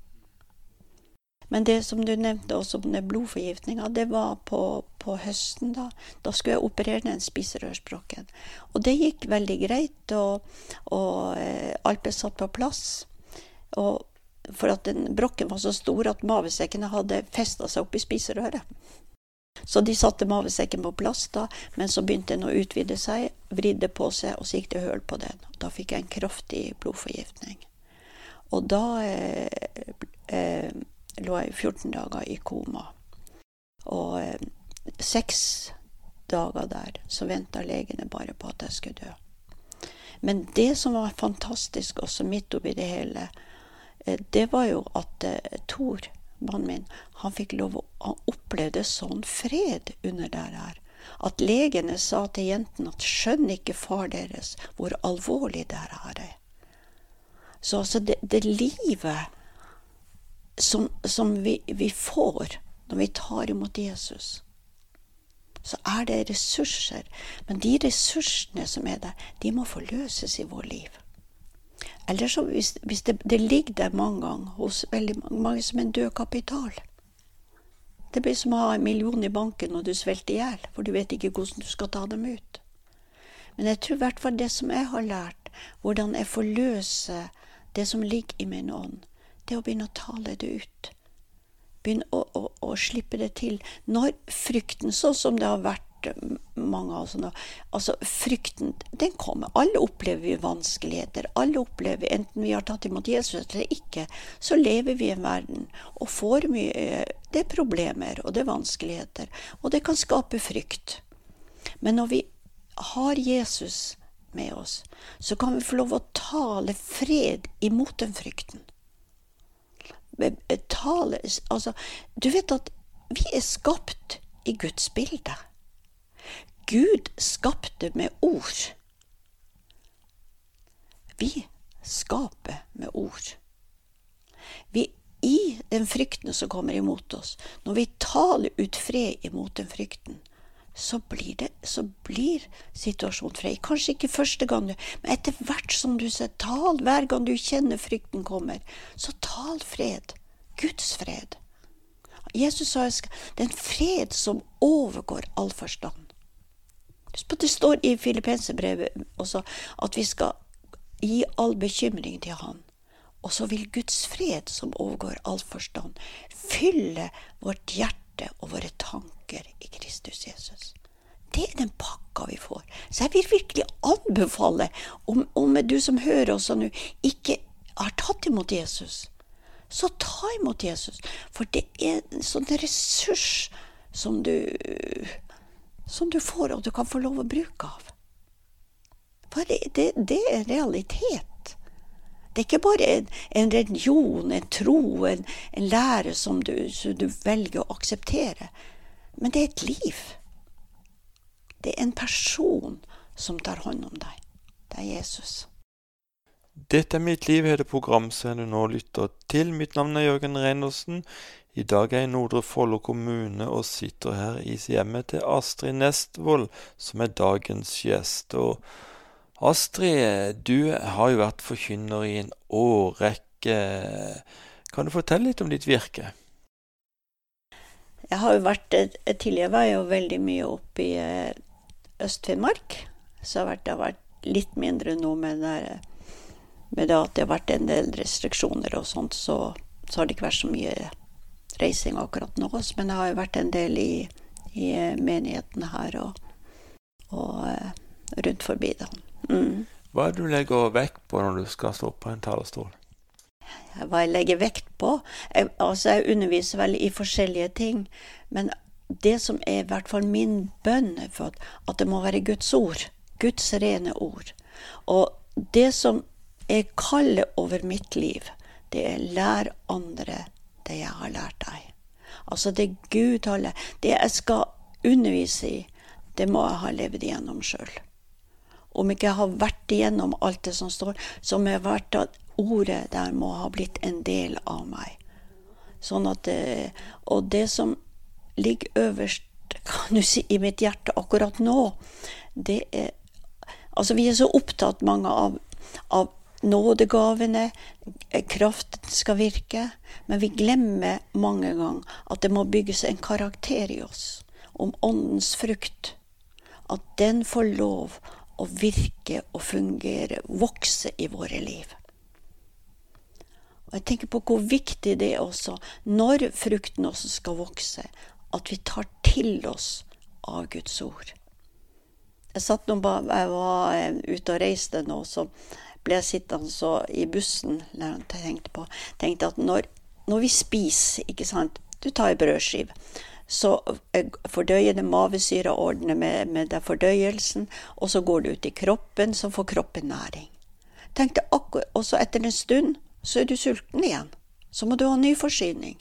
Men 1.54 1.64
det 1.64 1.84
som 1.86 2.00
du 2.04 2.16
nevnte 2.18 2.56
også 2.58 2.80
den 2.82 2.96
blodforgiftninga, 3.06 3.88
det 3.94 4.08
var 4.10 4.40
på, 4.44 4.82
på, 4.98 5.14
høsten. 5.22 5.72
Da 5.72 5.90
Da 6.22 6.32
skulle 6.32 6.56
jeg 6.56 6.64
operere 6.66 7.04
den 7.04 7.20
spiserørsbrokken. 7.22 8.26
Og 8.72 8.82
det 8.82 8.96
gikk 8.98 9.26
veldig 9.30 9.58
greit, 9.60 10.14
og, 10.18 10.42
og 10.90 11.36
eh, 11.38 11.76
alt 11.86 12.02
ble 12.02 12.12
satt 12.12 12.34
på 12.40 12.48
plass. 12.50 12.80
Og 13.78 14.02
for 14.50 14.72
at 14.72 14.82
den 14.88 15.14
brokken 15.14 15.52
var 15.52 15.60
så 15.62 15.70
stor 15.72 16.10
at 16.10 16.24
mavesekkene 16.26 16.90
hadde 16.90 17.20
festa 17.36 17.68
seg 17.70 17.86
opp 17.86 17.94
i 17.94 18.02
spiserøret. 18.02 18.74
Så 19.62 19.80
de 19.80 19.94
satte 19.94 20.26
mavesekken 20.26 20.82
på 20.82 20.92
plass, 21.04 21.28
da, 21.28 21.44
men 21.76 21.88
så 21.88 22.02
begynte 22.02 22.34
den 22.34 22.48
å 22.48 22.50
utvide 22.50 22.96
seg, 22.98 23.28
vridde 23.54 23.88
på 23.94 24.10
seg, 24.10 24.34
og 24.40 24.50
så 24.50 24.58
gikk 24.58 24.72
det 24.74 24.82
høl 24.88 25.04
på 25.06 25.20
den. 25.22 25.46
Da 25.62 25.70
fikk 25.70 25.94
jeg 25.94 26.02
en 26.02 26.10
kraftig 26.16 26.64
blodforgiftning. 26.82 27.62
Og 28.50 28.66
da 28.74 28.82
eh, 29.06 29.70
eh, 30.34 30.74
lå 31.22 31.38
jeg 31.40 31.54
14 31.54 31.94
dager 31.94 32.28
i 32.28 32.36
koma. 32.42 32.88
Og 33.84 34.20
eh, 34.20 34.40
seks 34.98 35.72
dager 36.30 36.66
der 36.70 37.00
så 37.08 37.28
venta 37.28 37.62
legene 37.62 38.08
bare 38.10 38.34
på 38.34 38.50
at 38.50 38.64
jeg 38.64 38.72
skulle 38.78 39.04
dø. 39.04 39.12
Men 40.20 40.46
det 40.56 40.74
som 40.80 40.94
var 40.96 41.16
fantastisk 41.18 41.98
også 41.98 42.24
midt 42.24 42.54
oppi 42.54 42.72
det 42.74 42.88
hele, 42.88 43.28
eh, 44.06 44.20
det 44.30 44.46
var 44.52 44.66
jo 44.70 44.84
at 44.94 45.24
eh, 45.24 45.58
Tor, 45.68 46.08
mannen 46.38 46.66
min, 46.66 46.86
han 47.22 47.32
fikk 47.32 47.52
lov 47.52 47.76
å 47.76 47.84
Han 48.04 48.18
opplevde 48.28 48.82
sånn 48.84 49.22
fred 49.24 49.94
under 50.02 50.28
det 50.28 50.40
her. 50.56 50.80
At 51.24 51.40
legene 51.40 51.96
sa 51.98 52.26
til 52.26 52.50
jentene 52.50 52.90
at 52.92 53.04
skjønner 53.04 53.56
ikke 53.56 53.76
far 53.76 54.10
deres 54.12 54.54
hvor 54.76 54.92
alvorlig 55.02 55.66
det 55.68 55.80
her 55.80 56.18
er. 56.20 56.36
Så 57.60 57.78
altså, 57.78 58.00
det, 58.00 58.16
det 58.20 58.44
livet 58.44 59.32
som, 60.58 60.88
som 61.04 61.44
vi, 61.44 61.62
vi, 61.66 61.90
får 61.90 62.58
når 62.86 62.96
vi 62.96 63.06
tar 63.06 63.50
imot 63.50 63.78
Jesus, 63.78 64.44
så 65.62 65.76
er 65.84 66.04
det 66.04 66.30
ressurser. 66.30 67.02
Men 67.48 67.58
de 67.58 67.78
ressursene 67.84 68.66
som 68.66 68.86
er 68.86 68.98
der, 68.98 69.12
de 69.42 69.52
må 69.52 69.64
forløses 69.64 70.38
i 70.38 70.42
vår 70.42 70.62
liv. 70.62 70.88
Eller 72.08 72.28
så 72.28 72.44
hvis, 72.44 72.78
hvis 72.82 73.02
det, 73.02 73.22
det, 73.30 73.40
ligger 73.40 73.74
der 73.74 73.96
mange 73.96 74.20
ganger 74.20 74.46
hos 74.46 74.84
veldig 74.90 75.14
mange 75.30 75.62
som 75.62 75.78
en 75.78 75.92
død 75.92 76.10
kapital. 76.10 76.72
Det 78.14 78.22
blir 78.22 78.34
som 78.34 78.52
å 78.52 78.58
ha 78.66 78.74
en 78.74 78.84
million 78.84 79.24
i 79.24 79.32
banken 79.32 79.72
når 79.72 79.82
du 79.82 79.94
svelter 79.94 80.34
i 80.34 80.36
hjel, 80.36 80.68
for 80.72 80.82
du 80.82 80.92
vet 80.92 81.12
ikke 81.12 81.32
hvordan 81.34 81.64
du 81.64 81.66
skal 81.66 81.88
ta 81.88 82.04
dem 82.06 82.24
ut. 82.24 82.60
Men 83.56 83.66
jeg 83.66 83.80
tror 83.80 83.96
i 83.96 84.02
hvert 84.04 84.20
fall 84.20 84.38
det 84.38 84.50
som 84.50 84.70
jeg 84.70 84.86
har 84.86 85.08
lært, 85.08 85.50
hvordan 85.82 86.14
jeg 86.14 86.26
forløser 86.26 87.28
det 87.76 87.88
som 87.88 88.02
ligger 88.02 88.36
i 88.38 88.44
min 88.44 88.70
ånd, 88.70 88.98
det 89.48 89.58
å 89.58 89.64
begynne 89.64 89.88
å 89.88 89.96
tale 89.96 90.36
det 90.40 90.50
ut. 90.60 90.92
Begynne 91.84 92.06
å, 92.16 92.22
å, 92.32 92.46
å 92.64 92.76
slippe 92.80 93.20
det 93.20 93.34
til. 93.40 93.58
Når 93.84 94.14
frykten, 94.32 94.94
sånn 94.94 95.16
som 95.16 95.38
det 95.40 95.48
har 95.48 95.64
vært 95.64 96.08
eh, 96.08 96.36
mange 96.56 96.94
av 96.96 97.04
oss 97.04 97.16
nå 97.20 97.30
Altså, 97.76 97.96
frykten, 98.08 98.72
den 98.96 99.12
kommer. 99.20 99.52
Alle 99.58 99.82
opplever 99.84 100.40
vanskeligheter. 100.40 101.28
Alle 101.40 101.60
opplever, 101.60 102.08
enten 102.14 102.46
vi 102.46 102.54
har 102.56 102.64
tatt 102.64 102.88
imot 102.88 103.10
Jesus 103.10 103.42
eller 103.42 103.72
ikke, 103.74 104.06
så 104.38 104.56
lever 104.60 104.96
vi 105.00 105.10
i 105.10 105.16
en 105.16 105.26
verden 105.26 105.66
og 106.00 106.08
får 106.12 106.48
mye 106.52 107.04
Det 107.34 107.42
er 107.42 107.50
problemer, 107.50 108.20
og 108.24 108.32
det 108.32 108.44
er 108.44 108.52
vanskeligheter. 108.52 109.42
Og 109.60 109.74
det 109.74 109.84
kan 109.84 109.98
skape 109.98 110.40
frykt. 110.40 111.00
Men 111.84 111.98
når 112.00 112.12
vi 112.12 112.20
har 112.94 113.18
Jesus 113.20 113.96
med 114.34 114.54
oss, 114.54 114.82
så 115.18 115.36
kan 115.36 115.54
vi 115.54 115.66
få 115.66 115.76
lov 115.78 115.92
å 115.94 116.06
tale 116.16 116.74
fred 116.74 117.46
imot 117.62 117.98
den 118.02 118.14
frykten 118.16 118.64
tale 120.68 121.18
Altså, 121.50 121.72
du 122.16 122.30
vet 122.30 122.52
at 122.52 122.70
vi 123.14 123.24
er 123.32 123.40
skapt 123.40 124.20
i 124.44 124.56
Guds 124.56 124.90
bilde. 124.90 125.34
Gud 126.66 127.10
skapte 127.18 127.90
med 127.94 128.08
ord. 128.22 128.74
Vi 131.18 131.46
skaper 131.82 132.64
med 132.72 132.88
ord. 132.94 133.36
Vi 134.70 134.88
i 135.22 135.60
den 135.70 135.86
frykten 135.86 136.34
som 136.34 136.48
kommer 136.48 136.74
imot 136.74 137.14
oss, 137.14 137.36
når 137.64 137.74
vi 137.74 137.84
taler 137.98 138.52
ut 138.58 138.76
fred 138.76 139.24
imot 139.24 139.56
den 139.56 139.68
frykten, 139.68 140.18
så 140.74 140.98
blir, 141.08 141.34
det, 141.38 141.48
så 141.62 141.84
blir 142.06 142.42
situasjonen 142.74 143.36
fred. 143.38 143.60
Kanskje 143.62 143.94
ikke 143.94 144.10
første 144.10 144.46
gang, 144.50 144.66
men 144.66 145.12
etter 145.14 145.36
hvert 145.46 145.72
som 145.72 145.96
du 146.00 146.08
ser 146.10 146.32
tal, 146.42 146.82
hver 146.82 147.06
gang 147.10 147.26
du 147.26 147.36
kjenner 147.38 147.78
frykten 147.78 148.26
kommer, 148.26 148.60
så 148.96 149.14
tal 149.22 149.62
fred. 149.62 150.16
Guds 150.58 150.96
fred. 150.98 151.38
Jesus 152.34 152.72
sa 152.74 152.88
det 152.88 153.44
er 153.44 153.48
en 153.48 153.56
fred 153.56 154.14
som 154.14 154.42
overgår 154.62 155.26
all 155.38 155.50
forstand. 155.54 156.14
Det 157.14 157.50
står 157.50 157.78
i 157.86 157.96
filippenserbrevet 157.96 159.04
også 159.22 159.42
at 159.82 159.96
vi 159.96 160.04
skal 160.04 160.34
gi 161.02 161.22
all 161.38 161.54
bekymring 161.56 162.22
til 162.22 162.34
Han. 162.42 162.62
Og 163.22 163.32
så 163.32 163.46
vil 163.46 163.70
Guds 163.72 164.06
fred, 164.06 164.50
som 164.50 164.72
overgår 164.76 165.14
all 165.24 165.38
forstand, 165.38 165.94
fylle 166.28 167.10
vårt 167.40 167.70
hjerte 167.70 168.03
og 168.40 168.52
våre 168.54 168.70
tanker 168.78 169.46
i 169.60 169.68
Kristus 169.72 170.26
Jesus. 170.26 170.74
Det 171.34 171.48
er 171.48 171.56
den 171.58 171.72
pakka 171.78 172.28
vi 172.30 172.36
får. 172.38 172.62
Så 172.90 173.04
jeg 173.04 173.12
vil 173.14 173.30
virkelig 173.30 173.64
anbefale, 173.82 174.68
om, 175.10 175.24
om 175.34 175.58
du 175.66 175.80
som 175.80 175.98
hører 175.98 176.36
oss 176.36 176.50
nå, 176.54 176.70
ikke 177.02 177.40
har 177.80 177.90
tatt 177.98 178.28
imot 178.30 178.52
Jesus, 178.54 179.08
så 179.68 179.90
ta 179.98 180.30
imot 180.40 180.62
Jesus. 180.62 181.00
For 181.34 181.48
det 181.50 181.66
er 181.82 182.02
en 182.14 182.22
sånn 182.22 182.46
ressurs 182.62 183.50
som 183.94 184.22
du, 184.22 184.46
som 185.90 186.10
du 186.10 186.20
får, 186.22 186.54
og 186.54 186.62
du 186.62 186.70
kan 186.74 186.86
få 186.86 187.02
lov 187.02 187.18
å 187.18 187.26
bruke 187.26 187.66
av. 187.66 187.90
For 189.34 189.42
det, 189.50 189.74
det, 189.74 189.90
det 189.98 190.22
er 190.30 190.46
realitet. 190.46 191.26
Det 192.34 192.42
er 192.42 192.48
ikke 192.48 192.64
bare 192.66 192.90
en, 193.30 193.50
religion, 193.52 194.32
en 194.32 194.46
tro, 194.50 195.06
en, 195.06 195.22
en 195.52 195.68
lære 195.70 196.14
som 196.18 196.42
du, 196.42 196.52
du 196.98 197.06
velger 197.22 197.62
å 197.62 197.76
akseptere. 197.76 198.50
Men 199.14 199.30
det 199.30 199.40
er 199.40 199.52
et 199.52 199.62
liv. 199.68 200.00
Det 201.62 201.76
er 201.76 201.82
en 201.86 201.94
person 201.94 202.80
som 203.14 203.38
tar 203.38 203.62
hånd 203.62 203.86
om 203.86 203.94
deg. 203.94 204.18
Det 204.72 204.82
er 204.82 204.90
Jesus. 204.96 205.44
Dette 206.54 206.98
er 206.98 207.02
mitt 207.02 207.28
liv, 207.28 207.46
heter 207.46 207.66
programserien 207.66 208.42
du 208.42 208.46
nå 208.50 208.66
lytter 208.70 209.14
til. 209.30 209.54
Mitt 209.54 209.78
navn 209.78 209.96
er 209.98 210.08
Jørgen 210.08 210.38
Reinersen. 210.38 211.04
I 211.54 211.62
dag 211.62 211.92
er 211.92 212.02
jeg 212.02 212.08
i 212.08 212.12
Nordre 212.12 212.42
Follo 212.42 212.80
kommune 212.82 213.46
og 213.46 213.62
sitter 213.66 214.18
her 214.18 214.40
i 214.42 214.56
hjemmet 214.58 215.12
til 215.12 215.22
Astrid 215.22 215.78
Nestvold, 215.78 216.48
som 216.78 217.02
er 217.06 217.14
dagens 217.14 217.76
gjest. 217.86 218.34
Og 218.34 218.58
Astrid, 219.42 220.42
du 220.46 220.70
har 220.72 221.10
jo 221.10 221.22
vært 221.22 221.42
forkynner 221.42 222.04
i 222.06 222.18
en 222.22 222.30
årrekke. 222.54 223.56
Kan 224.74 224.86
du 224.86 224.94
fortelle 224.94 225.30
litt 225.30 225.42
om 225.42 225.50
ditt 225.50 225.66
virke? 225.66 226.12
Jeg 228.04 228.20
har 228.20 228.36
jo 228.36 228.44
vært, 228.44 228.74
Tidligere 229.08 229.50
var 229.50 229.66
jeg 229.66 229.74
jo 229.78 229.88
veldig 229.90 230.20
mye 230.22 230.46
oppe 230.46 230.84
i 230.84 230.92
eh, 231.00 231.34
Øst-Finnmark. 232.04 232.78
Så 233.24 233.42
har 233.42 233.58
det 233.64 233.78
vært 233.80 234.28
litt 234.28 234.54
mindre 234.60 234.94
nå 234.96 235.14
med 235.18 235.42
det 235.42 235.58
med 236.76 236.88
det 236.88 236.96
at 236.98 237.14
det 237.14 237.22
har 237.24 237.30
vært 237.30 237.52
en 237.54 237.68
del 237.68 237.90
restriksjoner 237.94 238.74
og 238.78 238.86
sånt, 238.88 239.14
så, 239.14 239.54
så 239.88 240.00
har 240.00 240.08
det 240.08 240.16
ikke 240.16 240.26
vært 240.26 240.40
så 240.40 240.50
mye 240.50 240.74
reising 241.60 241.98
akkurat 242.00 242.38
nå. 242.40 242.50
Men 242.76 242.90
det 242.90 242.98
har 242.98 243.10
jo 243.10 243.18
vært 243.20 243.38
en 243.38 243.52
del 243.54 243.78
i, 243.78 243.92
i 244.58 244.70
menigheten 244.98 245.68
her 245.70 245.98
og, 246.02 246.18
og 247.14 248.18
rundt 248.26 248.46
forbi. 248.46 248.72
da. 248.80 248.90
Hva 249.28 250.08
er 250.08 250.14
det 250.14 250.22
du 250.22 250.30
legger 250.30 250.72
vekt 250.74 251.00
på 251.08 251.20
når 251.22 251.38
du 251.38 251.50
skal 251.50 251.74
stå 251.76 251.92
på 252.02 252.10
en 252.10 252.22
talerstol? 252.24 252.70
Hva 253.74 254.04
jeg 254.04 254.12
legger 254.14 254.40
vekt 254.40 254.66
på? 254.78 254.98
Jeg, 255.34 255.50
altså, 255.62 255.96
jeg 255.96 256.14
underviser 256.14 256.58
vel 256.58 256.76
i 256.78 256.90
forskjellige 256.90 257.48
ting. 257.58 257.84
Men 258.30 258.50
det 258.88 259.20
som 259.22 259.40
er 259.46 259.62
i 259.62 259.68
hvert 259.68 259.88
fall 259.90 260.06
min 260.06 260.50
bønn, 260.64 260.96
er 260.98 261.12
for 261.12 261.34
at, 261.68 261.78
det 261.78 261.88
må 261.90 262.02
være 262.04 262.24
Guds 262.26 262.52
ord. 262.54 262.88
Guds 263.22 263.52
rene 263.54 263.94
ord. 264.02 264.34
Og 264.86 265.14
det 265.54 265.72
som 265.74 266.02
jeg 266.48 266.68
kaller 266.78 267.30
over 267.36 267.64
mitt 267.64 267.96
liv, 267.96 268.26
det 268.72 268.86
er 268.94 269.06
lær 269.14 269.54
andre 269.70 270.24
det 270.66 270.80
jeg 270.80 270.92
har 270.98 271.12
lært 271.14 271.38
deg. 271.44 271.70
Altså 272.26 272.50
det 272.50 272.76
Gud 272.90 273.26
har 273.26 273.38
lært 273.38 273.58
Det 273.82 273.90
jeg 273.90 274.10
skal 274.10 274.44
undervise 274.84 275.48
i, 275.48 275.66
det 276.18 276.28
må 276.30 276.44
jeg 276.46 276.60
ha 276.62 276.70
levd 276.70 277.02
igjennom 277.02 277.42
sjøl. 277.42 277.70
Om 278.74 278.90
ikke 278.90 279.08
jeg 279.08 279.18
har 279.20 279.38
vært 279.40 279.74
igjennom 279.74 280.16
alt 280.20 280.42
det 280.46 280.54
som 280.56 280.70
står, 280.72 280.98
så 281.22 281.38
må 281.38 281.54
jeg 281.54 281.64
vært 281.64 281.98
at 281.98 282.18
ordet 282.40 282.88
der 282.92 283.14
må 283.14 283.30
ha 283.38 283.48
blitt 283.54 283.78
en 283.86 284.02
del 284.06 284.36
av 284.50 284.66
meg. 284.66 284.98
Sånn 285.84 286.08
at 286.10 286.28
Og 287.06 287.30
det 287.30 287.46
som 287.52 287.76
ligger 288.36 288.88
øverst 288.88 289.22
kan 289.64 289.94
du 289.96 290.02
si, 290.02 290.24
i 290.28 290.38
mitt 290.42 290.62
hjerte 290.64 290.94
akkurat 290.96 291.38
nå, 291.38 291.74
det 292.34 292.64
er 292.72 292.92
Altså, 293.74 293.94
vi 293.98 294.06
er 294.06 294.14
så 294.14 294.28
opptatt, 294.30 294.84
mange, 294.86 295.10
av, 295.10 295.38
av 295.90 296.12
nådegavene, 296.46 297.48
kraften 298.30 298.90
skal 298.90 299.18
virke. 299.18 299.64
Men 300.06 300.20
vi 300.22 300.30
glemmer 300.30 301.00
mange 301.12 301.54
ganger 301.58 301.96
at 302.10 302.22
det 302.22 302.30
må 302.30 302.44
bygges 302.46 302.84
en 302.86 303.00
karakter 303.02 303.72
i 303.74 303.80
oss 303.82 304.22
om 304.54 304.74
åndens 304.78 305.32
frukt. 305.34 305.96
At 306.70 306.84
den 306.98 307.24
får 307.26 307.56
lov 307.58 307.98
å 308.40 308.46
virke 308.48 309.22
og 309.32 309.42
fungere, 309.42 310.20
vokse 310.28 310.92
i 310.98 311.08
våre 311.12 311.40
liv. 311.40 311.74
Og 313.66 313.78
Jeg 313.78 313.84
tenker 313.90 314.10
på 314.10 314.22
hvor 314.26 314.42
viktig 314.42 314.96
det 315.00 315.14
er 315.14 315.22
også, 315.22 315.56
når 315.84 316.30
frukten 316.34 316.86
også 316.86 317.10
skal 317.10 317.38
vokse, 317.40 317.86
at 318.34 318.50
vi 318.50 318.58
tar 318.66 318.88
til 319.06 319.46
oss 319.46 319.84
av 320.26 320.48
Guds 320.50 320.80
ord. 320.82 321.14
Jeg 322.34 322.42
satt 322.42 322.66
nå 322.66 322.80
jeg 322.82 323.30
var 323.30 323.74
eh, 323.76 324.00
ute 324.10 324.34
og 324.34 324.40
reiste 324.42 324.82
nå, 324.82 325.04
så 325.06 325.28
ble 325.86 326.00
jeg 326.00 326.08
sittende 326.08 326.72
i 326.90 327.04
bussen 327.06 327.60
jeg 327.72 328.06
tenkte 328.10 328.50
på, 328.56 328.64
tenkte 328.98 329.30
at 329.30 329.38
når, 329.38 329.68
når 330.10 330.24
vi 330.24 330.30
spiser, 330.32 331.06
ikke 331.08 331.28
sant 331.28 331.60
Du 331.84 331.90
tar 331.90 332.14
ei 332.14 332.16
brødskive. 332.16 332.72
Så 333.26 333.62
eh, 333.92 334.06
fordøyer 334.28 334.74
det 334.74 335.50
ordner 335.50 335.94
med, 335.94 336.28
med 336.28 336.60
fordøyelsen, 336.62 337.48
og 337.76 337.90
så 337.90 338.00
går 338.00 338.20
det 338.20 338.30
ut 338.30 338.46
i 338.46 338.50
kroppen, 338.50 339.14
så 339.14 339.30
får 339.30 339.44
kroppen 339.44 339.88
næring. 339.88 340.28
Tenk 340.94 341.14
deg 341.14 341.24
akkurat, 341.32 341.70
Og 341.74 341.84
så 341.84 341.96
etter 341.96 342.20
en 342.24 342.32
stund 342.32 342.76
så 343.02 343.20
er 343.20 343.24
du 343.24 343.36
sulten 343.36 343.84
igjen. 343.84 344.08
Så 344.50 344.66
må 344.66 344.76
du 344.76 344.86
ha 344.86 344.96
ny 344.96 345.14
forsyning. 345.16 345.76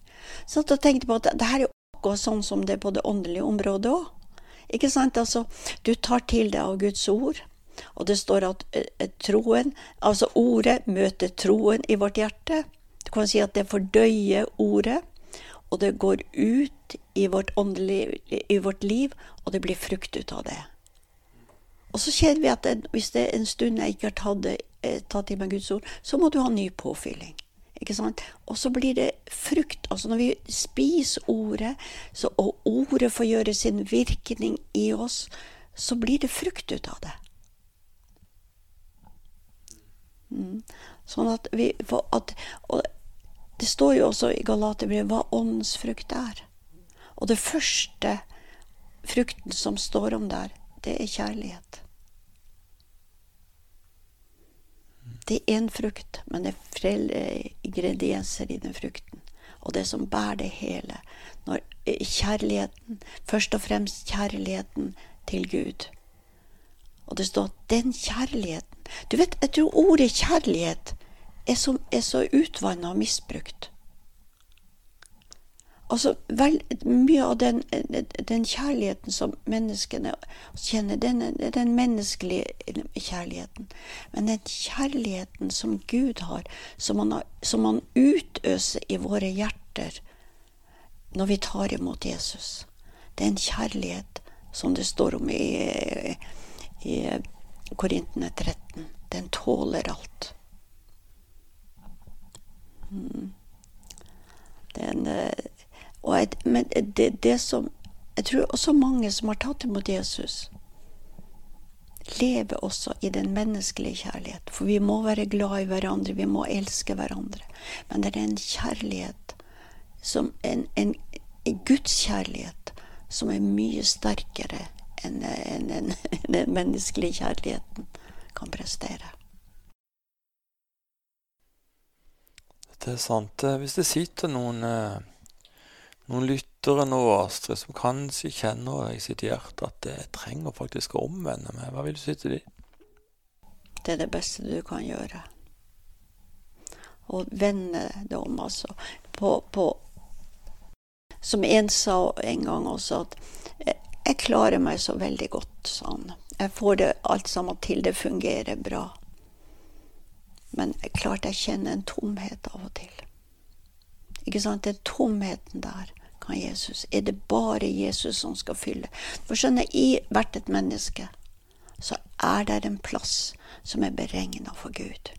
Så 0.45 0.61
da 0.61 0.75
tenkte 0.75 1.07
på 1.07 1.15
at 1.15 1.29
det 1.33 1.45
her 1.45 1.65
er 1.65 1.71
akkurat 1.97 2.19
sånn 2.19 2.43
som 2.43 2.65
det 2.65 2.73
er 2.73 2.83
på 2.83 2.91
det 2.91 3.05
åndelige 3.05 3.43
området 3.43 3.91
òg. 3.91 4.07
Ikke 4.73 4.89
sant? 4.89 5.17
Altså, 5.17 5.45
du 5.83 5.93
tar 5.95 6.23
til 6.27 6.49
deg 6.51 6.61
av 6.61 6.79
Guds 6.81 7.07
ord. 7.09 7.43
Og 7.95 8.07
det 8.07 8.17
står 8.17 8.45
at 8.47 8.65
eh, 8.73 9.09
troen, 9.21 9.73
altså 10.01 10.29
ordet, 10.35 10.87
møter 10.87 11.29
troen 11.29 11.83
i 11.87 11.97
vårt 11.99 12.17
hjerte. 12.17 12.63
Du 13.05 13.11
kan 13.13 13.27
si 13.29 13.41
at 13.43 13.53
det 13.53 13.67
fordøyer 13.69 14.49
ordet, 14.57 15.01
og 15.69 15.81
det 15.81 15.97
går 16.01 16.23
ut 16.33 16.97
i 17.13 17.27
vårt, 17.27 17.51
i 18.49 18.57
vårt 18.57 18.83
liv, 18.83 19.13
og 19.43 19.53
det 19.53 19.61
blir 19.61 19.75
frukt 19.75 20.17
ut 20.17 20.31
av 20.31 20.43
det. 20.43 20.59
Og 21.93 22.01
så 22.01 22.11
kjenner 22.11 22.41
vi 22.41 22.49
at 22.49 22.63
det, 22.65 22.89
hvis 22.91 23.11
det 23.13 23.27
er 23.27 23.37
en 23.37 23.45
stund 23.45 23.79
jeg 23.79 23.95
ikke 23.95 24.09
har 24.09 24.17
tatt, 24.17 24.43
det, 24.43 25.01
tatt 25.13 25.31
i 25.31 25.37
meg 25.37 25.53
Guds 25.53 25.71
ord, 25.71 25.85
så 26.01 26.17
må 26.17 26.29
du 26.33 26.39
ha 26.41 26.49
ny 26.49 26.69
påfylling. 26.69 27.35
Ikke 27.81 27.95
sant? 27.97 28.21
Og 28.49 28.57
så 28.57 28.71
blir 28.73 28.95
det 28.97 29.11
frukt. 29.29 29.87
Altså 29.91 30.09
når 30.09 30.21
vi 30.21 30.29
spiser 30.49 31.29
ordet, 31.29 31.75
så, 32.13 32.31
og 32.37 32.57
ordet 32.65 33.11
får 33.11 33.29
gjøre 33.29 33.53
sin 33.53 33.83
virkning 33.91 34.57
i 34.73 34.93
oss, 34.93 35.27
så 35.75 35.95
blir 35.95 36.19
det 36.19 36.31
frukt 36.31 36.71
ut 36.71 36.87
av 36.89 36.97
det. 37.03 37.13
Mm. 40.33 40.63
Sånn 41.05 41.29
at 41.29 41.47
vi 41.53 41.69
at, 41.91 42.33
Og 42.73 42.81
det 43.59 43.67
står 43.69 43.93
jo 43.99 44.07
også 44.07 44.31
i 44.33 44.45
Galaterbrevet 44.45 45.11
hva 45.11 45.27
åndens 45.35 45.75
frukt 45.77 46.15
er. 46.15 46.41
Og 47.15 47.27
det 47.27 47.37
første 47.39 48.19
frukten 49.03 49.51
som 49.51 49.77
står 49.77 50.15
om 50.17 50.29
der, 50.29 50.53
det 50.83 50.97
er 51.01 51.07
kjærlighet. 51.07 51.81
Det 55.27 55.39
er 55.39 55.57
én 55.57 55.69
frukt, 55.71 56.21
men 56.27 56.43
det 56.43 56.53
er 56.53 56.71
flere 56.79 57.51
ingredienser 57.63 58.51
i 58.51 58.57
den 58.57 58.73
frukten. 58.73 59.21
Og 59.61 59.73
det 59.73 59.85
som 59.87 60.07
bærer 60.07 60.35
det 60.35 60.49
hele. 60.49 60.99
Når 61.45 61.59
kjærligheten, 61.87 63.01
først 63.25 63.55
og 63.55 63.61
fremst 63.61 64.07
kjærligheten 64.07 64.95
til 65.27 65.49
Gud. 65.51 65.87
Og 67.07 67.17
det 67.17 67.27
står 67.27 67.43
at 67.43 67.69
den 67.69 67.93
kjærligheten 67.93 68.73
du 69.11 69.17
vet, 69.17 69.37
jeg 69.41 69.51
tror 69.51 69.75
ordet 69.75 70.11
kjærlighet 70.11 70.95
er 71.47 71.55
så, 71.55 71.77
er 71.91 72.01
så 72.01 72.27
utvanna 72.33 72.89
og 72.89 72.97
misbrukt. 72.97 73.71
Altså, 75.91 76.15
vel, 76.27 76.61
Mye 76.85 77.23
av 77.23 77.35
den, 77.37 77.61
den, 78.27 78.45
kjærligheten 78.45 79.11
som 79.11 79.33
menneskene 79.45 80.13
kjenner, 80.57 80.95
den 80.95 81.21
er 81.21 81.51
den 81.53 81.75
menneskelige 81.75 82.45
kjærligheten. 82.95 83.67
Men 84.13 84.31
den 84.31 84.39
kjærligheten 84.47 85.51
som 85.51 85.79
Gud 85.87 86.23
har, 86.23 86.47
som 86.77 86.99
han, 87.03 87.21
som 87.41 87.65
han 87.65 87.81
utøser 87.95 88.87
i 88.89 88.97
våre 88.97 89.29
hjerter 89.29 89.99
når 91.13 91.25
vi 91.25 91.37
tar 91.37 91.73
imot 91.73 92.05
Jesus, 92.05 92.65
det 93.15 93.25
er 93.25 93.31
en 93.31 93.37
kjærlighet 93.37 94.21
som 94.53 94.73
det 94.73 94.85
står 94.85 95.15
om 95.15 95.29
i, 95.29 96.15
i 96.81 96.95
Korintene 97.75 98.29
13. 98.29 98.85
Den 99.13 99.29
tåler 99.29 99.89
alt. 99.89 100.33
Mm. 102.89 103.33
Den, 104.75 105.07
jeg, 106.03 106.27
men 106.45 106.65
det, 106.97 107.23
det, 107.23 107.39
som 107.41 107.69
Jeg 108.17 108.25
tror 108.25 108.45
også 108.53 108.73
mange 108.73 109.11
som 109.11 109.27
har 109.27 109.39
tatt 109.41 109.63
imot 109.63 109.89
Jesus, 109.89 110.51
lever 112.19 112.59
også 112.63 112.93
i 113.01 113.09
den 113.09 113.31
menneskelige 113.33 113.95
kjærlighet. 113.95 114.51
For 114.51 114.65
vi 114.65 114.79
må 114.79 115.01
være 115.01 115.25
glad 115.25 115.61
i 115.61 115.65
hverandre, 115.65 116.13
vi 116.13 116.25
må 116.25 116.45
elske 116.45 116.93
hverandre. 116.93 117.41
Men 117.89 118.03
det 118.03 118.15
er 118.15 118.23
en 118.23 118.37
kjærlighet 118.37 119.35
som 120.01 120.33
en, 120.43 120.67
en, 120.75 120.95
en 121.45 121.59
Guds 121.65 122.05
kjærlighet 122.05 122.73
som 123.09 123.31
er 123.31 123.39
mye 123.39 123.83
sterkere 123.87 124.67
enn 125.03 125.23
en, 125.23 125.69
en, 125.71 125.93
den 126.33 126.53
menneskelige 126.53 127.23
kjærligheten 127.23 127.87
kan 128.35 128.51
prestere. 128.51 129.13
Det 132.83 132.93
er 132.93 132.99
sant. 132.99 133.45
Hvis 133.59 133.77
det 133.79 133.85
sitter 133.87 134.27
noen, 134.27 134.63
eh, 134.67 134.97
noen 136.11 136.27
lyttere 136.27 136.85
nå, 136.87 136.99
Astrid, 137.15 137.59
som 137.59 137.75
kanskje 137.77 138.31
kjenner 138.33 138.91
i 138.91 138.99
sitt 139.03 139.23
hjerte 139.23 139.69
at 139.69 139.87
jeg 139.87 140.09
trenger 140.15 140.55
faktisk 140.55 140.95
å 140.95 141.05
omvende 141.07 141.53
meg, 141.57 141.71
hva 141.73 141.85
vil 141.85 141.95
du 141.97 142.01
si 142.01 142.15
til 142.19 142.37
dem? 142.37 142.49
Det 143.83 143.95
er 143.95 144.03
det 144.03 144.11
beste 144.11 144.45
du 144.47 144.61
kan 144.65 144.83
gjøre. 144.83 145.23
Å 147.11 147.23
vende 147.31 147.89
det 148.07 148.15
om, 148.15 148.37
altså. 148.39 148.75
På, 149.11 149.41
på 149.51 149.73
Som 151.23 151.43
en 151.43 151.69
sa 151.69 152.13
en 152.23 152.43
gang 152.43 152.67
også, 152.67 153.01
at 153.03 153.15
jeg 154.03 154.17
klarer 154.19 154.59
meg 154.59 154.79
så 154.83 154.97
veldig 154.99 155.29
godt 155.31 155.69
sånn. 155.71 156.11
Jeg 156.35 156.51
får 156.51 156.75
det 156.81 156.89
alt 157.07 157.29
sammen 157.31 157.59
til, 157.63 157.83
det 157.83 157.95
fungerer 157.95 158.59
bra. 158.59 158.89
Men 160.51 160.73
klart 160.99 161.25
jeg 161.25 161.39
kjenner 161.39 161.77
en 161.77 161.85
tomhet 161.87 162.49
av 162.51 162.65
og 162.67 162.73
til. 162.75 162.91
Ikke 164.25 164.41
sant? 164.41 164.63
Den 164.63 164.77
tomheten 164.85 165.63
der 165.63 165.91
kan 166.21 166.39
Jesus 166.41 166.85
Er 166.91 167.01
det 167.01 167.21
bare 167.27 167.67
Jesus 167.67 168.15
som 168.15 168.35
skal 168.35 168.55
fylle? 168.55 168.87
For 169.25 169.35
skjønner, 169.35 169.65
i 169.73 169.99
hvert 170.09 170.35
et 170.35 170.49
menneske 170.49 171.09
så 171.79 171.95
er 172.23 172.43
det 172.43 172.65
en 172.65 172.77
plass 172.77 173.33
som 173.63 173.83
er 173.83 173.91
beregna 173.91 174.53
for 174.55 174.71
Gud. 174.71 175.11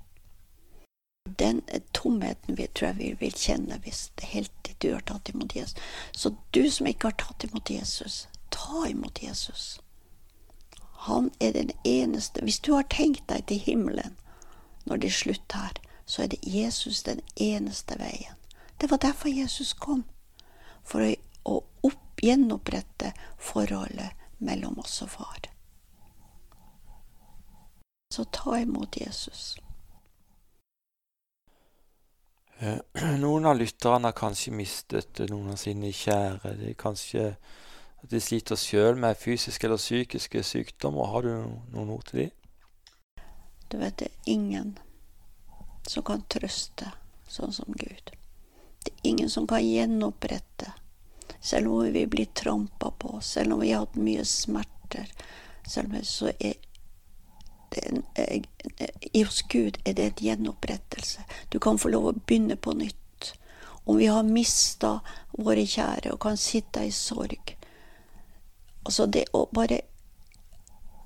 Den 1.38 1.62
tomheten 1.92 2.56
vi, 2.56 2.66
tror 2.74 2.86
jeg 2.86 2.98
vi 2.98 3.12
vil 3.20 3.32
kjenne 3.36 3.78
hvis 3.84 4.10
det 4.16 4.24
helt 4.32 4.64
du 4.84 4.92
har 4.92 5.00
tatt 5.00 5.28
imot 5.28 5.56
Jesus. 5.56 5.76
Så 6.12 6.34
du 6.54 6.70
som 6.70 6.86
ikke 6.86 7.08
har 7.08 7.16
tatt 7.20 7.44
imot 7.44 7.70
Jesus, 7.70 8.28
ta 8.50 8.86
imot 8.88 9.22
Jesus. 9.22 9.80
Han 11.06 11.30
er 11.40 11.52
den 11.52 11.70
eneste 11.84 12.40
Hvis 12.42 12.60
du 12.60 12.74
har 12.74 12.86
tenkt 12.90 13.28
deg 13.28 13.46
til 13.46 13.58
himmelen, 13.58 14.16
når 14.84 14.96
det 14.96 15.12
slutter 15.12 15.58
her, 15.58 15.72
så 16.06 16.22
er 16.22 16.26
det 16.26 16.40
Jesus 16.44 17.02
den 17.02 17.20
eneste 17.36 17.98
veien. 17.98 18.36
Det 18.84 18.90
var 18.90 18.98
derfor 18.98 19.28
Jesus 19.28 19.72
kom. 19.72 20.02
For 20.84 21.00
å, 21.00 21.12
å 21.48 21.54
opp, 21.88 22.20
gjenopprette 22.20 23.14
forholdet 23.40 24.12
mellom 24.44 24.74
oss 24.82 24.98
og 25.00 25.08
far. 25.08 25.46
Så 28.12 28.26
ta 28.28 28.58
imot 28.60 28.98
Jesus. 29.00 29.54
Eh, 32.58 32.76
noen 33.24 33.48
av 33.48 33.56
lytterne 33.56 34.10
har 34.10 34.18
kanskje 34.18 34.52
mistet 34.52 35.22
noen 35.30 35.54
av 35.54 35.62
sine 35.62 35.88
kjære. 35.88 36.52
De 36.60 36.74
kanskje 36.76 37.30
at 38.02 38.12
de 38.12 38.20
sliter 38.20 38.60
sjøl 38.60 39.00
med 39.00 39.16
fysiske 39.16 39.64
eller 39.64 39.80
psykiske 39.80 40.42
sykdommer. 40.44 41.08
Har 41.08 41.24
du 41.24 41.30
noen 41.72 41.94
ord 41.96 42.04
til 42.10 42.26
dem? 42.26 43.24
Du 43.72 43.78
vet, 43.80 43.96
det 43.96 44.10
er 44.10 44.28
ingen 44.36 44.76
som 45.88 46.04
kan 46.04 46.28
trøste 46.28 46.92
sånn 47.32 47.56
som 47.56 47.72
Gud. 47.80 48.12
Ingen 49.02 49.30
som 49.30 49.46
kan 49.46 49.66
gjenopprette. 49.66 50.72
Selv 51.40 51.72
om 51.72 51.92
vi 51.92 52.06
blir 52.06 52.24
trampa 52.24 52.90
på, 52.90 53.20
selv 53.20 53.52
om 53.52 53.60
vi 53.60 53.72
har 53.72 53.84
hatt 53.84 53.96
mye 53.96 54.24
smerter, 54.24 55.10
selv 55.68 55.94
om 55.94 56.04
så 56.04 56.32
er 56.38 56.54
det, 57.74 58.46
hos 59.14 59.42
Gud 59.42 59.78
er 59.84 59.92
det 59.92 60.06
et 60.06 60.22
gjenopprettelse. 60.22 61.24
Du 61.48 61.58
kan 61.60 61.78
få 61.78 61.92
lov 61.92 62.06
å 62.08 62.14
begynne 62.16 62.56
på 62.56 62.72
nytt. 62.72 63.34
Om 63.84 63.98
vi 64.00 64.06
har 64.08 64.22
mista 64.24 65.00
våre 65.32 65.66
kjære 65.68 66.14
og 66.14 66.22
kan 66.24 66.40
sitte 66.40 66.86
i 66.86 66.92
sorg. 66.94 67.56
Altså 68.84 69.06
det 69.06 69.26
å 69.32 69.46
bare 69.52 69.80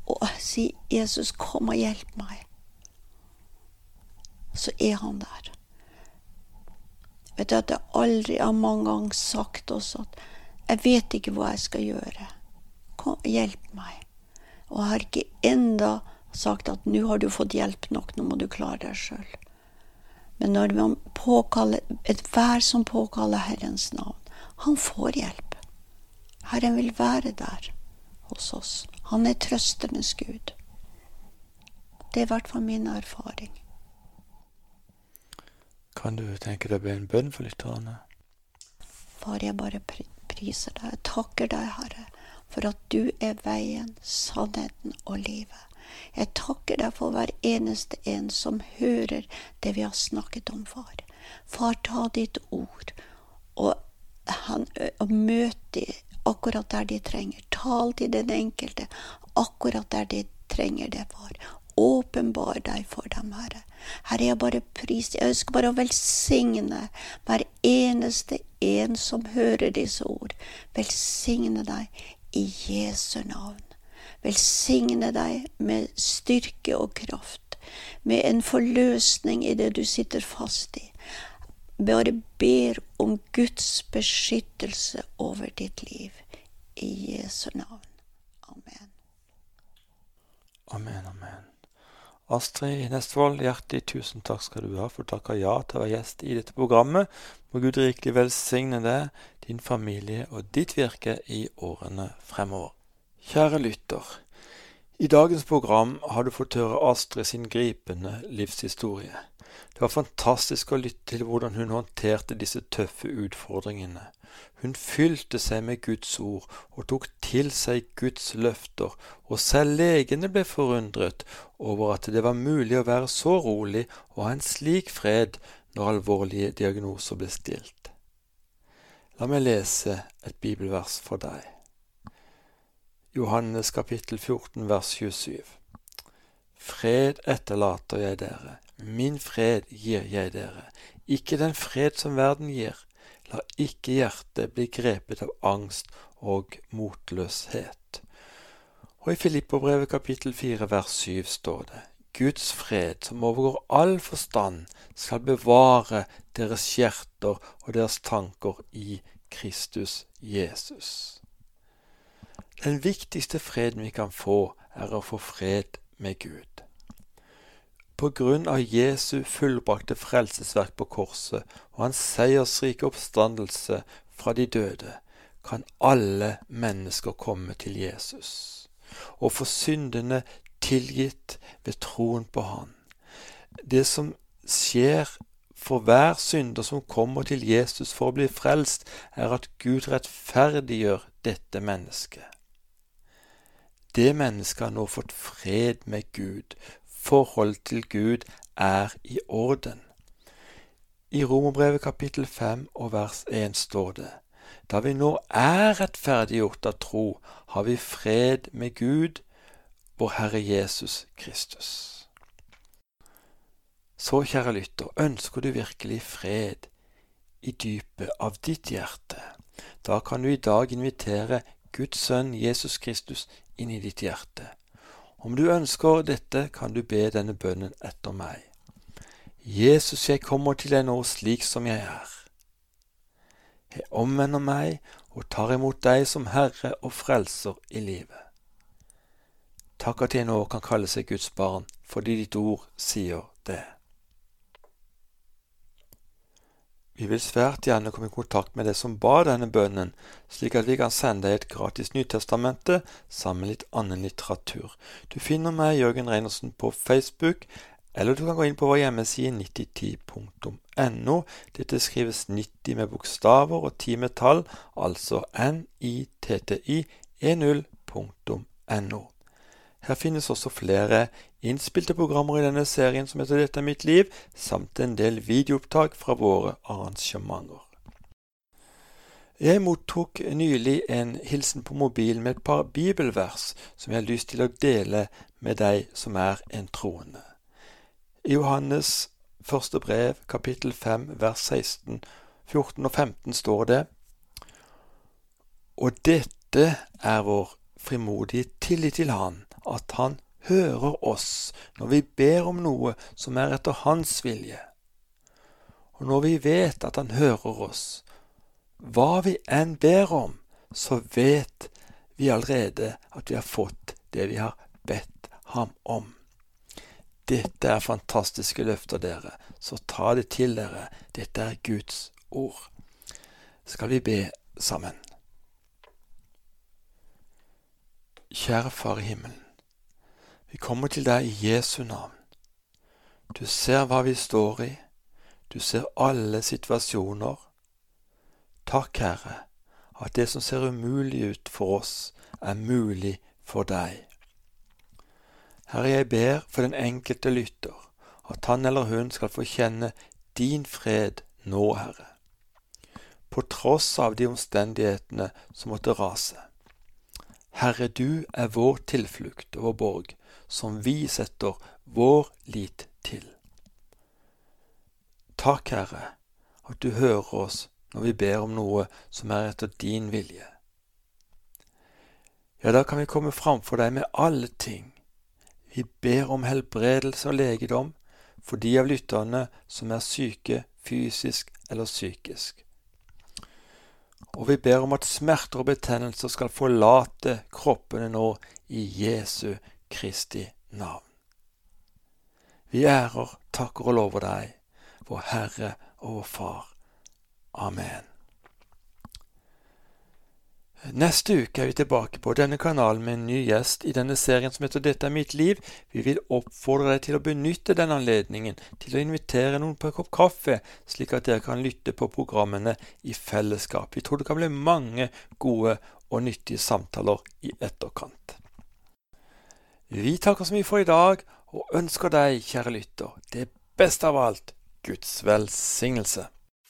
å 0.06 0.18
si 0.38 0.74
'Jesus, 0.90 1.32
kom 1.32 1.68
og 1.68 1.76
hjelp 1.76 2.14
meg' 2.16 2.48
så 4.58 4.70
er 4.78 4.94
han 4.94 5.18
der. 5.18 5.57
Vet 7.38 7.52
du 7.52 7.56
at 7.58 7.70
jeg 7.70 7.86
aldri 7.94 8.40
har 8.42 8.56
mange 8.56 8.88
ganger 8.88 9.14
sagt 9.16 9.70
også 9.70 10.02
at 10.02 10.20
jeg 10.68 10.84
vet 10.84 11.14
ikke 11.16 11.32
hva 11.36 11.52
jeg 11.54 11.64
skal 11.64 11.84
gjøre. 11.86 12.26
Kom, 13.00 13.16
hjelp 13.24 13.70
meg. 13.78 14.02
Og 14.68 14.82
jeg 14.82 14.90
har 14.90 15.04
ikke 15.04 15.28
enda 15.46 15.92
sagt 16.36 16.68
at 16.68 16.84
nå 16.84 17.06
har 17.08 17.22
du 17.22 17.30
fått 17.32 17.56
hjelp 17.56 17.88
nok, 17.94 18.12
nå 18.16 18.26
må 18.28 18.36
du 18.36 18.44
klare 18.52 18.82
deg 18.82 18.98
sjøl. 18.98 19.38
Men 20.38 20.52
når 20.54 20.74
man 20.76 20.96
påkaller 21.18 21.80
Enhver 22.04 22.60
som 22.62 22.84
påkaller 22.86 23.46
Herrens 23.48 23.88
navn, 23.96 24.18
han 24.66 24.76
får 24.76 25.16
hjelp. 25.18 25.56
Herren 26.52 26.76
vil 26.76 26.92
være 26.98 27.32
der 27.38 27.70
hos 28.28 28.52
oss. 28.52 28.74
Han 29.10 29.26
er 29.26 29.38
trøsternes 29.40 30.12
Gud. 30.20 30.52
Det 32.12 32.22
er 32.22 32.26
i 32.26 32.32
hvert 32.34 32.48
fall 32.48 32.62
min 32.66 32.86
erfaring. 32.90 33.52
Kan 35.98 36.14
du 36.16 36.26
tenke 36.38 36.68
deg 36.70 36.78
å 36.78 36.84
be 36.84 36.92
en 36.94 37.08
bønn 37.10 37.32
for 37.34 37.42
lytterne? 37.42 37.96
Far, 39.18 39.42
jeg 39.42 39.56
bare 39.58 39.80
priser 39.82 40.76
deg. 40.78 40.92
Jeg 40.92 41.02
takker 41.08 41.50
deg, 41.50 41.72
Herre, 41.74 42.04
for 42.46 42.68
at 42.70 42.78
du 42.94 43.10
er 43.18 43.40
veien, 43.42 43.96
sannheten 44.02 44.94
og 45.04 45.18
livet. 45.24 45.64
Jeg 46.14 46.30
takker 46.38 46.78
deg 46.78 46.94
for 46.94 47.16
hver 47.16 47.32
eneste 47.42 47.98
en 48.06 48.30
som 48.30 48.60
hører 48.78 49.26
det 49.64 49.74
vi 49.74 49.82
har 49.82 49.96
snakket 49.96 50.52
om, 50.54 50.62
far. 50.70 51.02
Far, 51.50 51.74
ta 51.82 52.06
ditt 52.14 52.38
ord 52.54 52.94
og, 53.58 53.74
han, 54.46 54.68
og 55.02 55.10
møt 55.10 55.58
dem 55.74 55.90
akkurat 56.28 56.70
der 56.70 56.86
de 56.88 57.00
trenger. 57.02 57.42
Tal 57.50 57.94
til 57.98 58.12
den 58.14 58.30
enkelte 58.30 58.86
akkurat 59.34 59.90
der 59.90 60.06
de 60.14 60.22
trenger 60.48 60.94
det, 60.94 61.08
far. 61.10 61.34
Åpenbar 61.78 62.58
deg 62.66 62.86
for 62.90 63.06
dem, 63.14 63.30
Herre. 63.38 63.62
Herre, 64.10 64.24
jeg 64.24 64.38
bare 64.42 64.60
priser 64.74 65.20
jeg 65.20 65.32
ønsker 65.32 65.54
bare 65.54 65.70
å 65.70 65.76
velsigne 65.76 66.88
hver 67.28 67.44
eneste 67.66 68.40
en 68.64 68.96
som 68.98 69.26
hører 69.34 69.70
disse 69.76 70.06
ord. 70.06 70.34
Velsigne 70.74 71.62
deg 71.68 72.02
i 72.36 72.44
Jesu 72.48 73.20
navn. 73.28 73.62
Velsigne 74.26 75.12
deg 75.14 75.46
med 75.62 75.92
styrke 75.94 76.74
og 76.76 76.96
kraft, 76.98 77.56
med 78.02 78.24
en 78.26 78.42
forløsning 78.42 79.44
i 79.46 79.54
det 79.54 79.76
du 79.78 79.84
sitter 79.86 80.24
fast 80.24 80.76
i. 80.80 80.88
Bare 81.78 82.16
ber 82.42 82.80
om 82.98 83.18
Guds 83.32 83.84
beskyttelse 83.94 85.04
over 85.18 85.52
ditt 85.58 85.84
liv. 85.90 86.10
I 86.76 86.90
Jesu 87.12 87.50
navn. 87.54 87.86
Amen. 88.48 88.90
Amen, 90.70 91.06
amen. 91.06 91.47
Astrid 92.28 92.90
Nestvold, 92.92 93.40
hjertelig 93.40 93.86
tusen 93.88 94.20
takk 94.20 94.42
skal 94.44 94.66
du 94.68 94.74
ha 94.76 94.90
for 94.92 95.06
å 95.06 95.08
takke 95.14 95.38
ja 95.38 95.54
til 95.64 95.78
å 95.78 95.82
være 95.86 95.94
gjest 95.94 96.24
i 96.26 96.34
dette 96.36 96.52
programmet. 96.52 97.08
Må 97.48 97.62
Gud 97.64 97.78
rikelig 97.80 98.12
velsigne 98.18 98.82
deg, 98.84 99.08
din 99.46 99.62
familie 99.64 100.26
og 100.28 100.50
ditt 100.52 100.74
virke 100.76 101.16
i 101.32 101.46
årene 101.64 102.10
fremover. 102.28 102.74
Kjære 103.30 103.62
lytter. 103.64 104.04
I 105.00 105.08
dagens 105.08 105.46
program 105.48 105.96
har 106.04 106.28
du 106.28 106.32
fått 106.34 106.58
høre 106.60 106.82
Astrid 106.90 107.30
sin 107.30 107.48
gripende 107.48 108.18
livshistorie. 108.28 109.24
Det 109.78 109.84
var 109.84 109.92
fantastisk 109.92 110.72
å 110.74 110.76
lytte 110.82 111.04
til 111.12 111.20
hvordan 111.22 111.54
hun 111.54 111.70
håndterte 111.70 112.34
disse 112.34 112.64
tøffe 112.74 113.06
utfordringene. 113.06 114.08
Hun 114.58 114.74
fylte 114.74 115.38
seg 115.38 115.62
med 115.68 115.84
Guds 115.86 116.16
ord 116.18 116.48
og 116.74 116.88
tok 116.90 117.06
til 117.22 117.52
seg 117.54 117.86
Guds 117.94 118.32
løfter, 118.34 118.96
og 119.30 119.38
selv 119.38 119.78
legene 119.78 120.32
ble 120.34 120.42
forundret 120.42 121.22
over 121.62 121.94
at 121.94 122.10
det 122.10 122.26
var 122.26 122.34
mulig 122.34 122.80
å 122.80 122.88
være 122.90 123.06
så 123.06 123.36
rolig 123.46 123.86
og 124.16 124.24
ha 124.24 124.34
en 124.34 124.42
slik 124.42 124.90
fred 124.90 125.38
når 125.78 125.94
alvorlige 125.94 126.50
diagnoser 126.58 127.22
ble 127.22 127.30
stilt. 127.30 127.94
La 129.22 129.30
meg 129.30 129.46
lese 129.46 130.00
et 130.26 130.42
bibelvers 130.42 130.98
for 131.06 131.22
deg. 131.22 131.46
Johannes 133.14 133.70
kapittel 133.70 134.18
14 134.18 134.66
vers 134.66 134.96
27. 134.98 135.38
Fred 136.58 137.22
etterlater 137.30 138.02
jeg 138.02 138.24
dere, 138.26 138.58
min 138.82 139.18
fred 139.18 139.68
gir 139.70 140.06
jeg 140.06 140.32
dere, 140.32 140.68
ikke 141.06 141.38
den 141.38 141.54
fred 141.54 141.98
som 141.98 142.16
verden 142.16 142.50
gir. 142.52 142.76
La 143.28 143.42
ikke 143.60 143.98
hjertet 143.98 144.54
bli 144.56 144.68
grepet 144.72 145.22
av 145.24 145.32
angst 145.44 145.90
og 146.24 146.56
motløshet. 146.72 148.00
Og 149.04 149.12
i 149.12 149.20
Filippobrevet 149.20 149.88
kapittel 149.88 150.34
4 150.34 150.70
vers 150.70 150.94
7 151.04 151.24
står 151.24 151.62
det 151.68 151.82
Guds 152.18 152.52
fred, 152.52 152.94
som 153.02 153.24
overgår 153.24 153.64
all 153.70 154.00
forstand, 154.00 154.66
skal 154.94 155.20
bevare 155.20 156.04
deres 156.36 156.64
hjerter 156.76 157.38
og 157.62 157.74
deres 157.74 158.00
tanker 158.00 158.64
i 158.72 159.00
Kristus 159.30 160.06
Jesus. 160.20 161.20
Den 162.64 162.84
viktigste 162.84 163.38
freden 163.38 163.82
vi 163.82 163.90
kan 163.90 164.10
få, 164.12 164.54
er 164.74 164.90
å 164.94 165.00
få 165.00 165.18
fred 165.22 165.78
med 165.98 166.18
Gud. 166.18 166.57
På 167.98 168.10
grunn 168.14 168.46
av 168.48 168.60
Jesu 168.60 169.24
fullbrakte 169.26 169.96
frelsesverk 169.98 170.76
på 170.78 170.86
korset 170.86 171.42
og 171.72 171.88
hans 171.88 171.98
seiersrike 172.14 172.86
oppstandelse 172.86 173.80
fra 174.14 174.34
de 174.38 174.46
døde, 174.46 174.92
kan 175.42 175.64
alle 175.80 176.36
mennesker 176.48 177.16
komme 177.18 177.54
til 177.58 177.76
Jesus 177.76 178.30
og 179.18 179.32
få 179.32 179.44
syndene 179.44 180.22
tilgitt 180.60 181.38
ved 181.64 181.80
troen 181.80 182.24
på 182.24 182.40
Han. 182.40 182.74
Det 183.64 183.86
som 183.86 184.14
skjer 184.46 185.10
for 185.58 185.82
hver 185.82 186.14
synder 186.14 186.62
som 186.62 186.80
kommer 186.80 187.22
til 187.22 187.42
Jesus 187.44 187.92
for 187.92 188.12
å 188.12 188.16
bli 188.16 188.28
frelst, 188.30 188.86
er 189.16 189.34
at 189.34 189.50
Gud 189.58 189.90
rettferdiggjør 189.90 191.08
dette 191.26 191.60
mennesket. 191.60 192.24
Det 193.94 194.12
mennesket 194.14 194.68
har 194.68 194.74
nå 194.76 194.86
fått 194.86 195.12
fred 195.12 195.82
med 195.86 196.06
Gud. 196.14 196.54
Forholdet 197.08 197.64
til 197.64 197.88
Gud 197.88 198.18
er 198.56 198.88
i 199.04 199.18
orden. 199.28 199.80
I 201.10 201.24
Romerbrevet 201.24 201.80
kapittel 201.80 202.26
5 202.26 202.68
og 202.74 202.92
vers 202.92 203.24
1 203.28 203.56
står 203.56 203.92
det:" 203.92 204.10
Da 204.70 204.80
vi 204.80 204.92
nå 204.92 205.18
er 205.30 205.80
rettferdiggjort 205.80 206.66
av 206.66 206.72
tro, 206.72 207.20
har 207.48 207.62
vi 207.62 207.76
fred 207.76 208.50
med 208.52 208.74
Gud, 208.74 209.22
vår 209.98 210.12
Herre 210.18 210.42
Jesus 210.48 211.06
Kristus. 211.16 211.70
Så, 213.96 214.22
kjære 214.22 214.52
lytter, 214.52 214.92
ønsker 214.96 215.40
du 215.40 215.50
virkelig 215.50 216.02
fred 216.02 216.68
i 217.42 217.50
dypet 217.52 218.10
av 218.20 218.36
ditt 218.46 218.68
hjerte? 218.68 219.22
Da 219.86 219.98
kan 219.98 220.22
du 220.22 220.28
i 220.28 220.36
dag 220.36 220.72
invitere 220.72 221.40
Guds 221.72 221.98
sønn 221.98 222.34
Jesus 222.34 222.78
Kristus 222.78 223.28
inn 223.56 223.70
i 223.70 223.80
ditt 223.80 224.04
hjerte. 224.04 224.58
Om 225.18 225.36
du 225.36 225.48
ønsker 225.50 226.02
dette, 226.02 226.48
kan 226.54 226.72
du 226.72 226.82
be 226.82 227.08
denne 227.10 227.34
bønnen 227.34 227.72
etter 227.84 228.14
meg. 228.14 228.44
Jesus, 229.42 230.08
jeg 230.08 230.22
kommer 230.22 230.54
til 230.54 230.70
deg 230.70 230.84
nå 230.86 230.94
slik 231.02 231.42
som 231.42 231.66
jeg 231.66 231.82
er. 231.82 232.12
Jeg 233.74 233.88
omvender 233.90 234.38
meg 234.38 234.78
og 235.10 235.26
tar 235.30 235.54
imot 235.56 235.82
deg 235.82 236.06
som 236.06 236.28
Herre 236.30 236.74
og 236.82 236.94
Frelser 236.94 237.58
i 237.70 237.82
livet. 237.82 238.28
Takk 239.78 240.06
at 240.06 240.14
jeg 240.14 240.28
nå 240.28 240.38
kan 240.50 240.62
kalle 240.62 240.86
seg 240.90 241.08
Guds 241.10 241.30
barn, 241.30 241.66
fordi 241.82 242.16
ditt 242.22 242.38
ord 242.38 242.68
sier 242.78 243.26
det. 243.46 243.64
Vi 246.98 247.06
vil 247.06 247.20
svært 247.22 247.68
gjerne 247.68 247.92
komme 247.94 248.08
i 248.10 248.10
kontakt 248.10 248.56
med 248.58 248.66
deg 248.66 248.74
som 248.74 248.96
ba 248.98 249.20
denne 249.28 249.46
bønnen, 249.54 249.92
slik 250.26 250.56
at 250.58 250.66
vi 250.66 250.74
kan 250.80 250.90
sende 250.90 251.28
deg 251.28 251.34
et 251.36 251.48
gratis 251.52 251.92
Nytestamente 251.94 252.80
sammen 253.06 253.44
med 253.44 253.52
litt 253.52 253.66
annen 253.70 254.02
litteratur. 254.02 254.74
Du 255.06 255.22
finner 255.22 255.54
meg, 255.54 255.78
Jørgen 255.78 256.10
Reinersen, 256.10 256.50
på 256.58 256.72
Facebook, 256.74 257.46
eller 257.94 258.18
du 258.18 258.24
kan 258.26 258.34
gå 258.34 258.44
inn 258.48 258.58
på 258.58 258.66
vår 258.66 258.82
hjemmeside 258.82 259.30
9010.no. 259.36 261.16
Dette 261.54 261.78
skrives 261.82 262.26
90 262.26 262.78
med 262.80 262.90
bokstaver 262.90 263.58
og 263.70 263.78
10 263.78 263.96
med 264.02 264.12
tall, 264.18 264.42
altså 264.74 265.22
nitti 265.38 266.82
10.no. 267.22 269.00
Her 269.86 269.94
finnes 269.94 270.30
også 270.30 270.50
flere 270.50 271.06
innspilte 271.40 271.94
programmer 271.94 272.38
i 272.38 272.42
denne 272.42 272.64
serien 272.66 273.06
som 273.06 273.20
heter 273.20 273.38
Dette 273.38 273.60
er 273.60 273.66
mitt 273.66 273.84
liv, 273.84 274.10
samt 274.34 274.80
en 274.80 274.96
del 274.98 275.20
videoopptak 275.26 275.94
fra 275.96 276.14
våre 276.18 276.56
arrangementer. 276.64 277.64
Jeg 279.40 279.62
mottok 279.62 280.18
nylig 280.34 280.80
en 280.90 281.14
hilsen 281.22 281.62
på 281.62 281.74
mobilen 281.74 282.22
med 282.22 282.36
et 282.36 282.42
par 282.42 282.62
bibelvers 282.62 283.52
som 283.76 283.92
jeg 283.92 284.00
har 284.00 284.08
lyst 284.08 284.32
til 284.32 284.42
å 284.42 284.50
dele 284.50 285.06
med 285.38 285.60
deg 285.62 285.86
som 285.94 286.16
er 286.18 286.42
en 286.50 286.66
troende. 286.74 287.22
I 288.24 288.34
Johannes 288.34 289.10
første 289.48 289.80
brev, 289.80 290.18
kapittel 290.28 290.72
5, 290.72 291.20
vers 291.20 291.38
16, 291.38 292.02
14 292.46 292.84
og 292.84 292.92
15 292.92 293.32
står 293.32 293.64
det:" 293.64 293.86
Og 295.76 295.92
dette 296.04 296.76
er 297.02 297.22
vår 297.22 297.54
frimodige 297.78 298.50
tillit 298.60 298.94
til 298.94 299.10
Han, 299.10 299.44
at 299.70 299.92
Han 299.94 300.18
hører 300.48 300.98
oss 301.04 301.52
når 301.78 301.92
vi 301.92 302.02
ber 302.20 302.48
om 302.50 302.62
noe 302.64 302.94
som 303.14 303.38
er 303.40 303.54
etter 303.56 303.76
Hans 303.84 304.18
vilje. 304.24 304.60
Og 305.98 306.06
når 306.10 306.20
vi 306.26 306.34
vet 306.42 306.84
at 306.84 306.96
Han 306.96 307.10
hører 307.10 307.62
oss, 307.68 308.04
hva 308.78 309.20
vi 309.26 309.36
enn 309.50 309.74
ber 309.80 310.12
om, 310.14 310.38
så 310.72 311.00
vet 311.14 311.70
vi 312.18 312.30
allerede 312.30 312.96
at 313.10 313.30
vi 313.30 313.34
har 313.34 313.46
fått 313.46 313.96
det 314.14 314.28
vi 314.30 314.38
har 314.38 314.54
bedt 314.86 315.30
Ham 315.54 315.74
om. 315.82 316.14
Dette 317.28 317.68
er 317.68 317.84
fantastiske 317.84 318.64
løfter, 318.64 318.98
dere, 318.98 319.34
så 319.60 319.76
ta 319.86 320.14
det 320.14 320.28
til 320.32 320.54
dere. 320.56 320.86
Dette 321.12 321.42
er 321.42 321.58
Guds 321.64 322.10
ord. 322.30 322.70
Skal 323.68 323.90
vi 323.92 324.00
be 324.00 324.20
sammen? 324.56 324.96
Kjære 328.32 328.70
Far 328.70 328.98
i 328.98 329.10
himmelen. 329.10 329.47
Vi 330.50 330.56
kommer 330.56 330.88
til 330.88 331.04
deg 331.04 331.26
i 331.26 331.50
Jesu 331.50 331.82
navn. 331.84 332.14
Du 333.38 333.44
ser 333.46 333.84
hva 333.84 334.00
vi 334.02 334.14
står 334.16 334.60
i, 334.64 334.70
du 335.52 335.58
ser 335.60 335.84
alle 335.96 336.40
situasjoner. 336.42 337.36
Takk, 338.66 338.98
Herre, 338.98 339.34
at 340.00 340.16
det 340.16 340.28
som 340.28 340.40
ser 340.40 340.68
umulig 340.68 341.22
ut 341.30 341.48
for 341.52 341.78
oss, 341.80 342.14
er 342.40 342.54
mulig 342.54 343.18
for 343.44 343.68
deg. 343.68 344.04
Herre, 345.68 345.88
jeg 345.88 346.08
ber 346.08 346.40
for 346.48 346.62
den 346.62 346.74
enkelte 346.74 347.30
lytter, 347.30 347.76
at 348.30 348.44
han 348.44 348.64
eller 348.64 348.88
hun 348.88 349.10
skal 349.10 349.28
få 349.28 349.44
kjenne 349.44 349.92
din 350.38 350.64
fred 350.66 351.20
nå, 351.44 351.74
Herre, 351.74 352.06
på 353.30 353.44
tross 353.52 353.98
av 353.98 354.16
de 354.16 354.26
omstendighetene 354.26 355.28
som 355.52 355.72
måtte 355.72 355.92
rase. 355.92 356.40
Herre, 357.50 357.88
du 357.88 358.24
er 358.32 358.48
vår 358.48 358.80
tilflukt 358.86 359.56
og 359.56 359.62
vår 359.62 359.72
borg, 359.72 360.16
som 360.48 360.82
vi 360.82 361.08
setter 361.08 361.56
vår 361.84 362.28
lit 362.44 362.88
til. 363.04 363.24
Takk, 365.38 365.70
Herre, 365.70 366.04
at 366.68 366.80
du 366.82 366.90
hører 366.98 367.34
oss 367.34 367.68
når 367.94 368.08
vi 368.08 368.12
ber 368.12 368.44
om 368.44 368.54
noe 368.56 368.86
som 369.10 369.30
er 369.32 369.52
etter 369.52 369.70
din 369.80 370.10
vilje. 370.12 370.46
Ja, 372.62 372.72
da 372.74 372.82
kan 372.84 372.98
vi 372.98 373.06
komme 373.06 373.32
framfor 373.32 373.78
deg 373.78 373.94
med 374.00 374.08
alle 374.12 374.48
ting. 374.58 374.90
Vi 375.74 375.84
ber 376.02 376.32
om 376.34 376.42
helbredelse 376.42 377.30
og 377.30 377.38
legedom 377.38 377.92
for 378.42 378.58
de 378.58 378.72
av 378.80 378.88
lytterne 378.90 379.46
som 379.70 379.92
er 379.94 380.02
syke 380.02 380.64
fysisk 380.82 381.52
eller 381.70 381.86
psykisk. 381.86 382.64
Og 384.36 384.48
vi 384.48 384.56
ber 384.56 384.84
om 384.84 384.92
at 384.96 385.06
smerter 385.06 385.62
og 385.62 385.68
betennelser 385.70 386.30
skal 386.32 386.52
forlate 386.52 387.40
kroppene 387.54 388.10
nå 388.12 388.32
i 388.68 388.84
Jesu 389.04 389.54
Kristi 389.90 390.44
navn. 390.70 391.04
Vi 392.70 392.84
ærer, 392.84 393.38
takker 393.52 393.88
og 393.88 393.96
lover 393.96 394.24
deg, 394.26 394.52
vår 395.08 395.24
Herre 395.32 395.72
og 396.04 396.20
vår 396.20 396.30
Far. 396.34 396.70
Amen. 397.54 398.08
Neste 400.94 401.34
uke 401.42 401.62
er 401.62 401.66
vi 401.72 401.74
tilbake 401.80 402.20
på 402.22 402.32
denne 402.38 402.56
kanalen 402.56 403.02
med 403.02 403.16
en 403.16 403.24
ny 403.26 403.38
gjest 403.48 403.82
i 403.84 403.92
denne 403.96 404.14
serien 404.16 404.52
som 404.54 404.62
heter 404.62 404.84
Dette 404.84 405.08
er 405.08 405.12
mitt 405.12 405.34
liv. 405.34 405.58
Vi 405.90 406.04
vil 406.06 406.20
oppfordre 406.30 406.92
deg 406.92 407.02
til 407.08 407.18
å 407.18 407.22
benytte 407.24 407.74
denne 407.74 407.98
anledningen 407.98 408.60
til 408.78 408.94
å 408.94 409.02
invitere 409.02 409.58
noen 409.58 409.74
på 409.74 409.90
en 409.90 409.96
kopp 409.98 410.12
kaffe, 410.14 410.60
slik 410.86 411.16
at 411.18 411.26
dere 411.26 411.42
kan 411.42 411.64
lytte 411.64 411.96
på 411.98 412.08
programmene 412.14 412.76
i 413.02 413.16
fellesskap. 413.16 413.96
Vi 413.98 414.04
tror 414.06 414.22
det 414.22 414.28
kan 414.30 414.38
bli 414.38 414.52
mange 414.52 415.10
gode 415.42 415.80
og 416.08 416.22
nyttige 416.24 416.62
samtaler 416.62 417.26
i 417.42 417.52
etterkant. 417.58 418.37
Vi 419.88 420.18
takker 420.20 420.44
så 420.44 420.52
mye 420.52 420.66
for 420.68 420.82
i 420.82 420.88
dag, 420.88 421.22
og 421.56 421.70
ønsker 421.78 422.12
deg, 422.12 422.42
kjære 422.44 422.72
lytter, 422.74 423.14
det 423.32 423.46
beste 423.80 424.10
av 424.10 424.18
alt 424.20 424.52
Guds 424.84 425.22
velsignelse. 425.24 426.26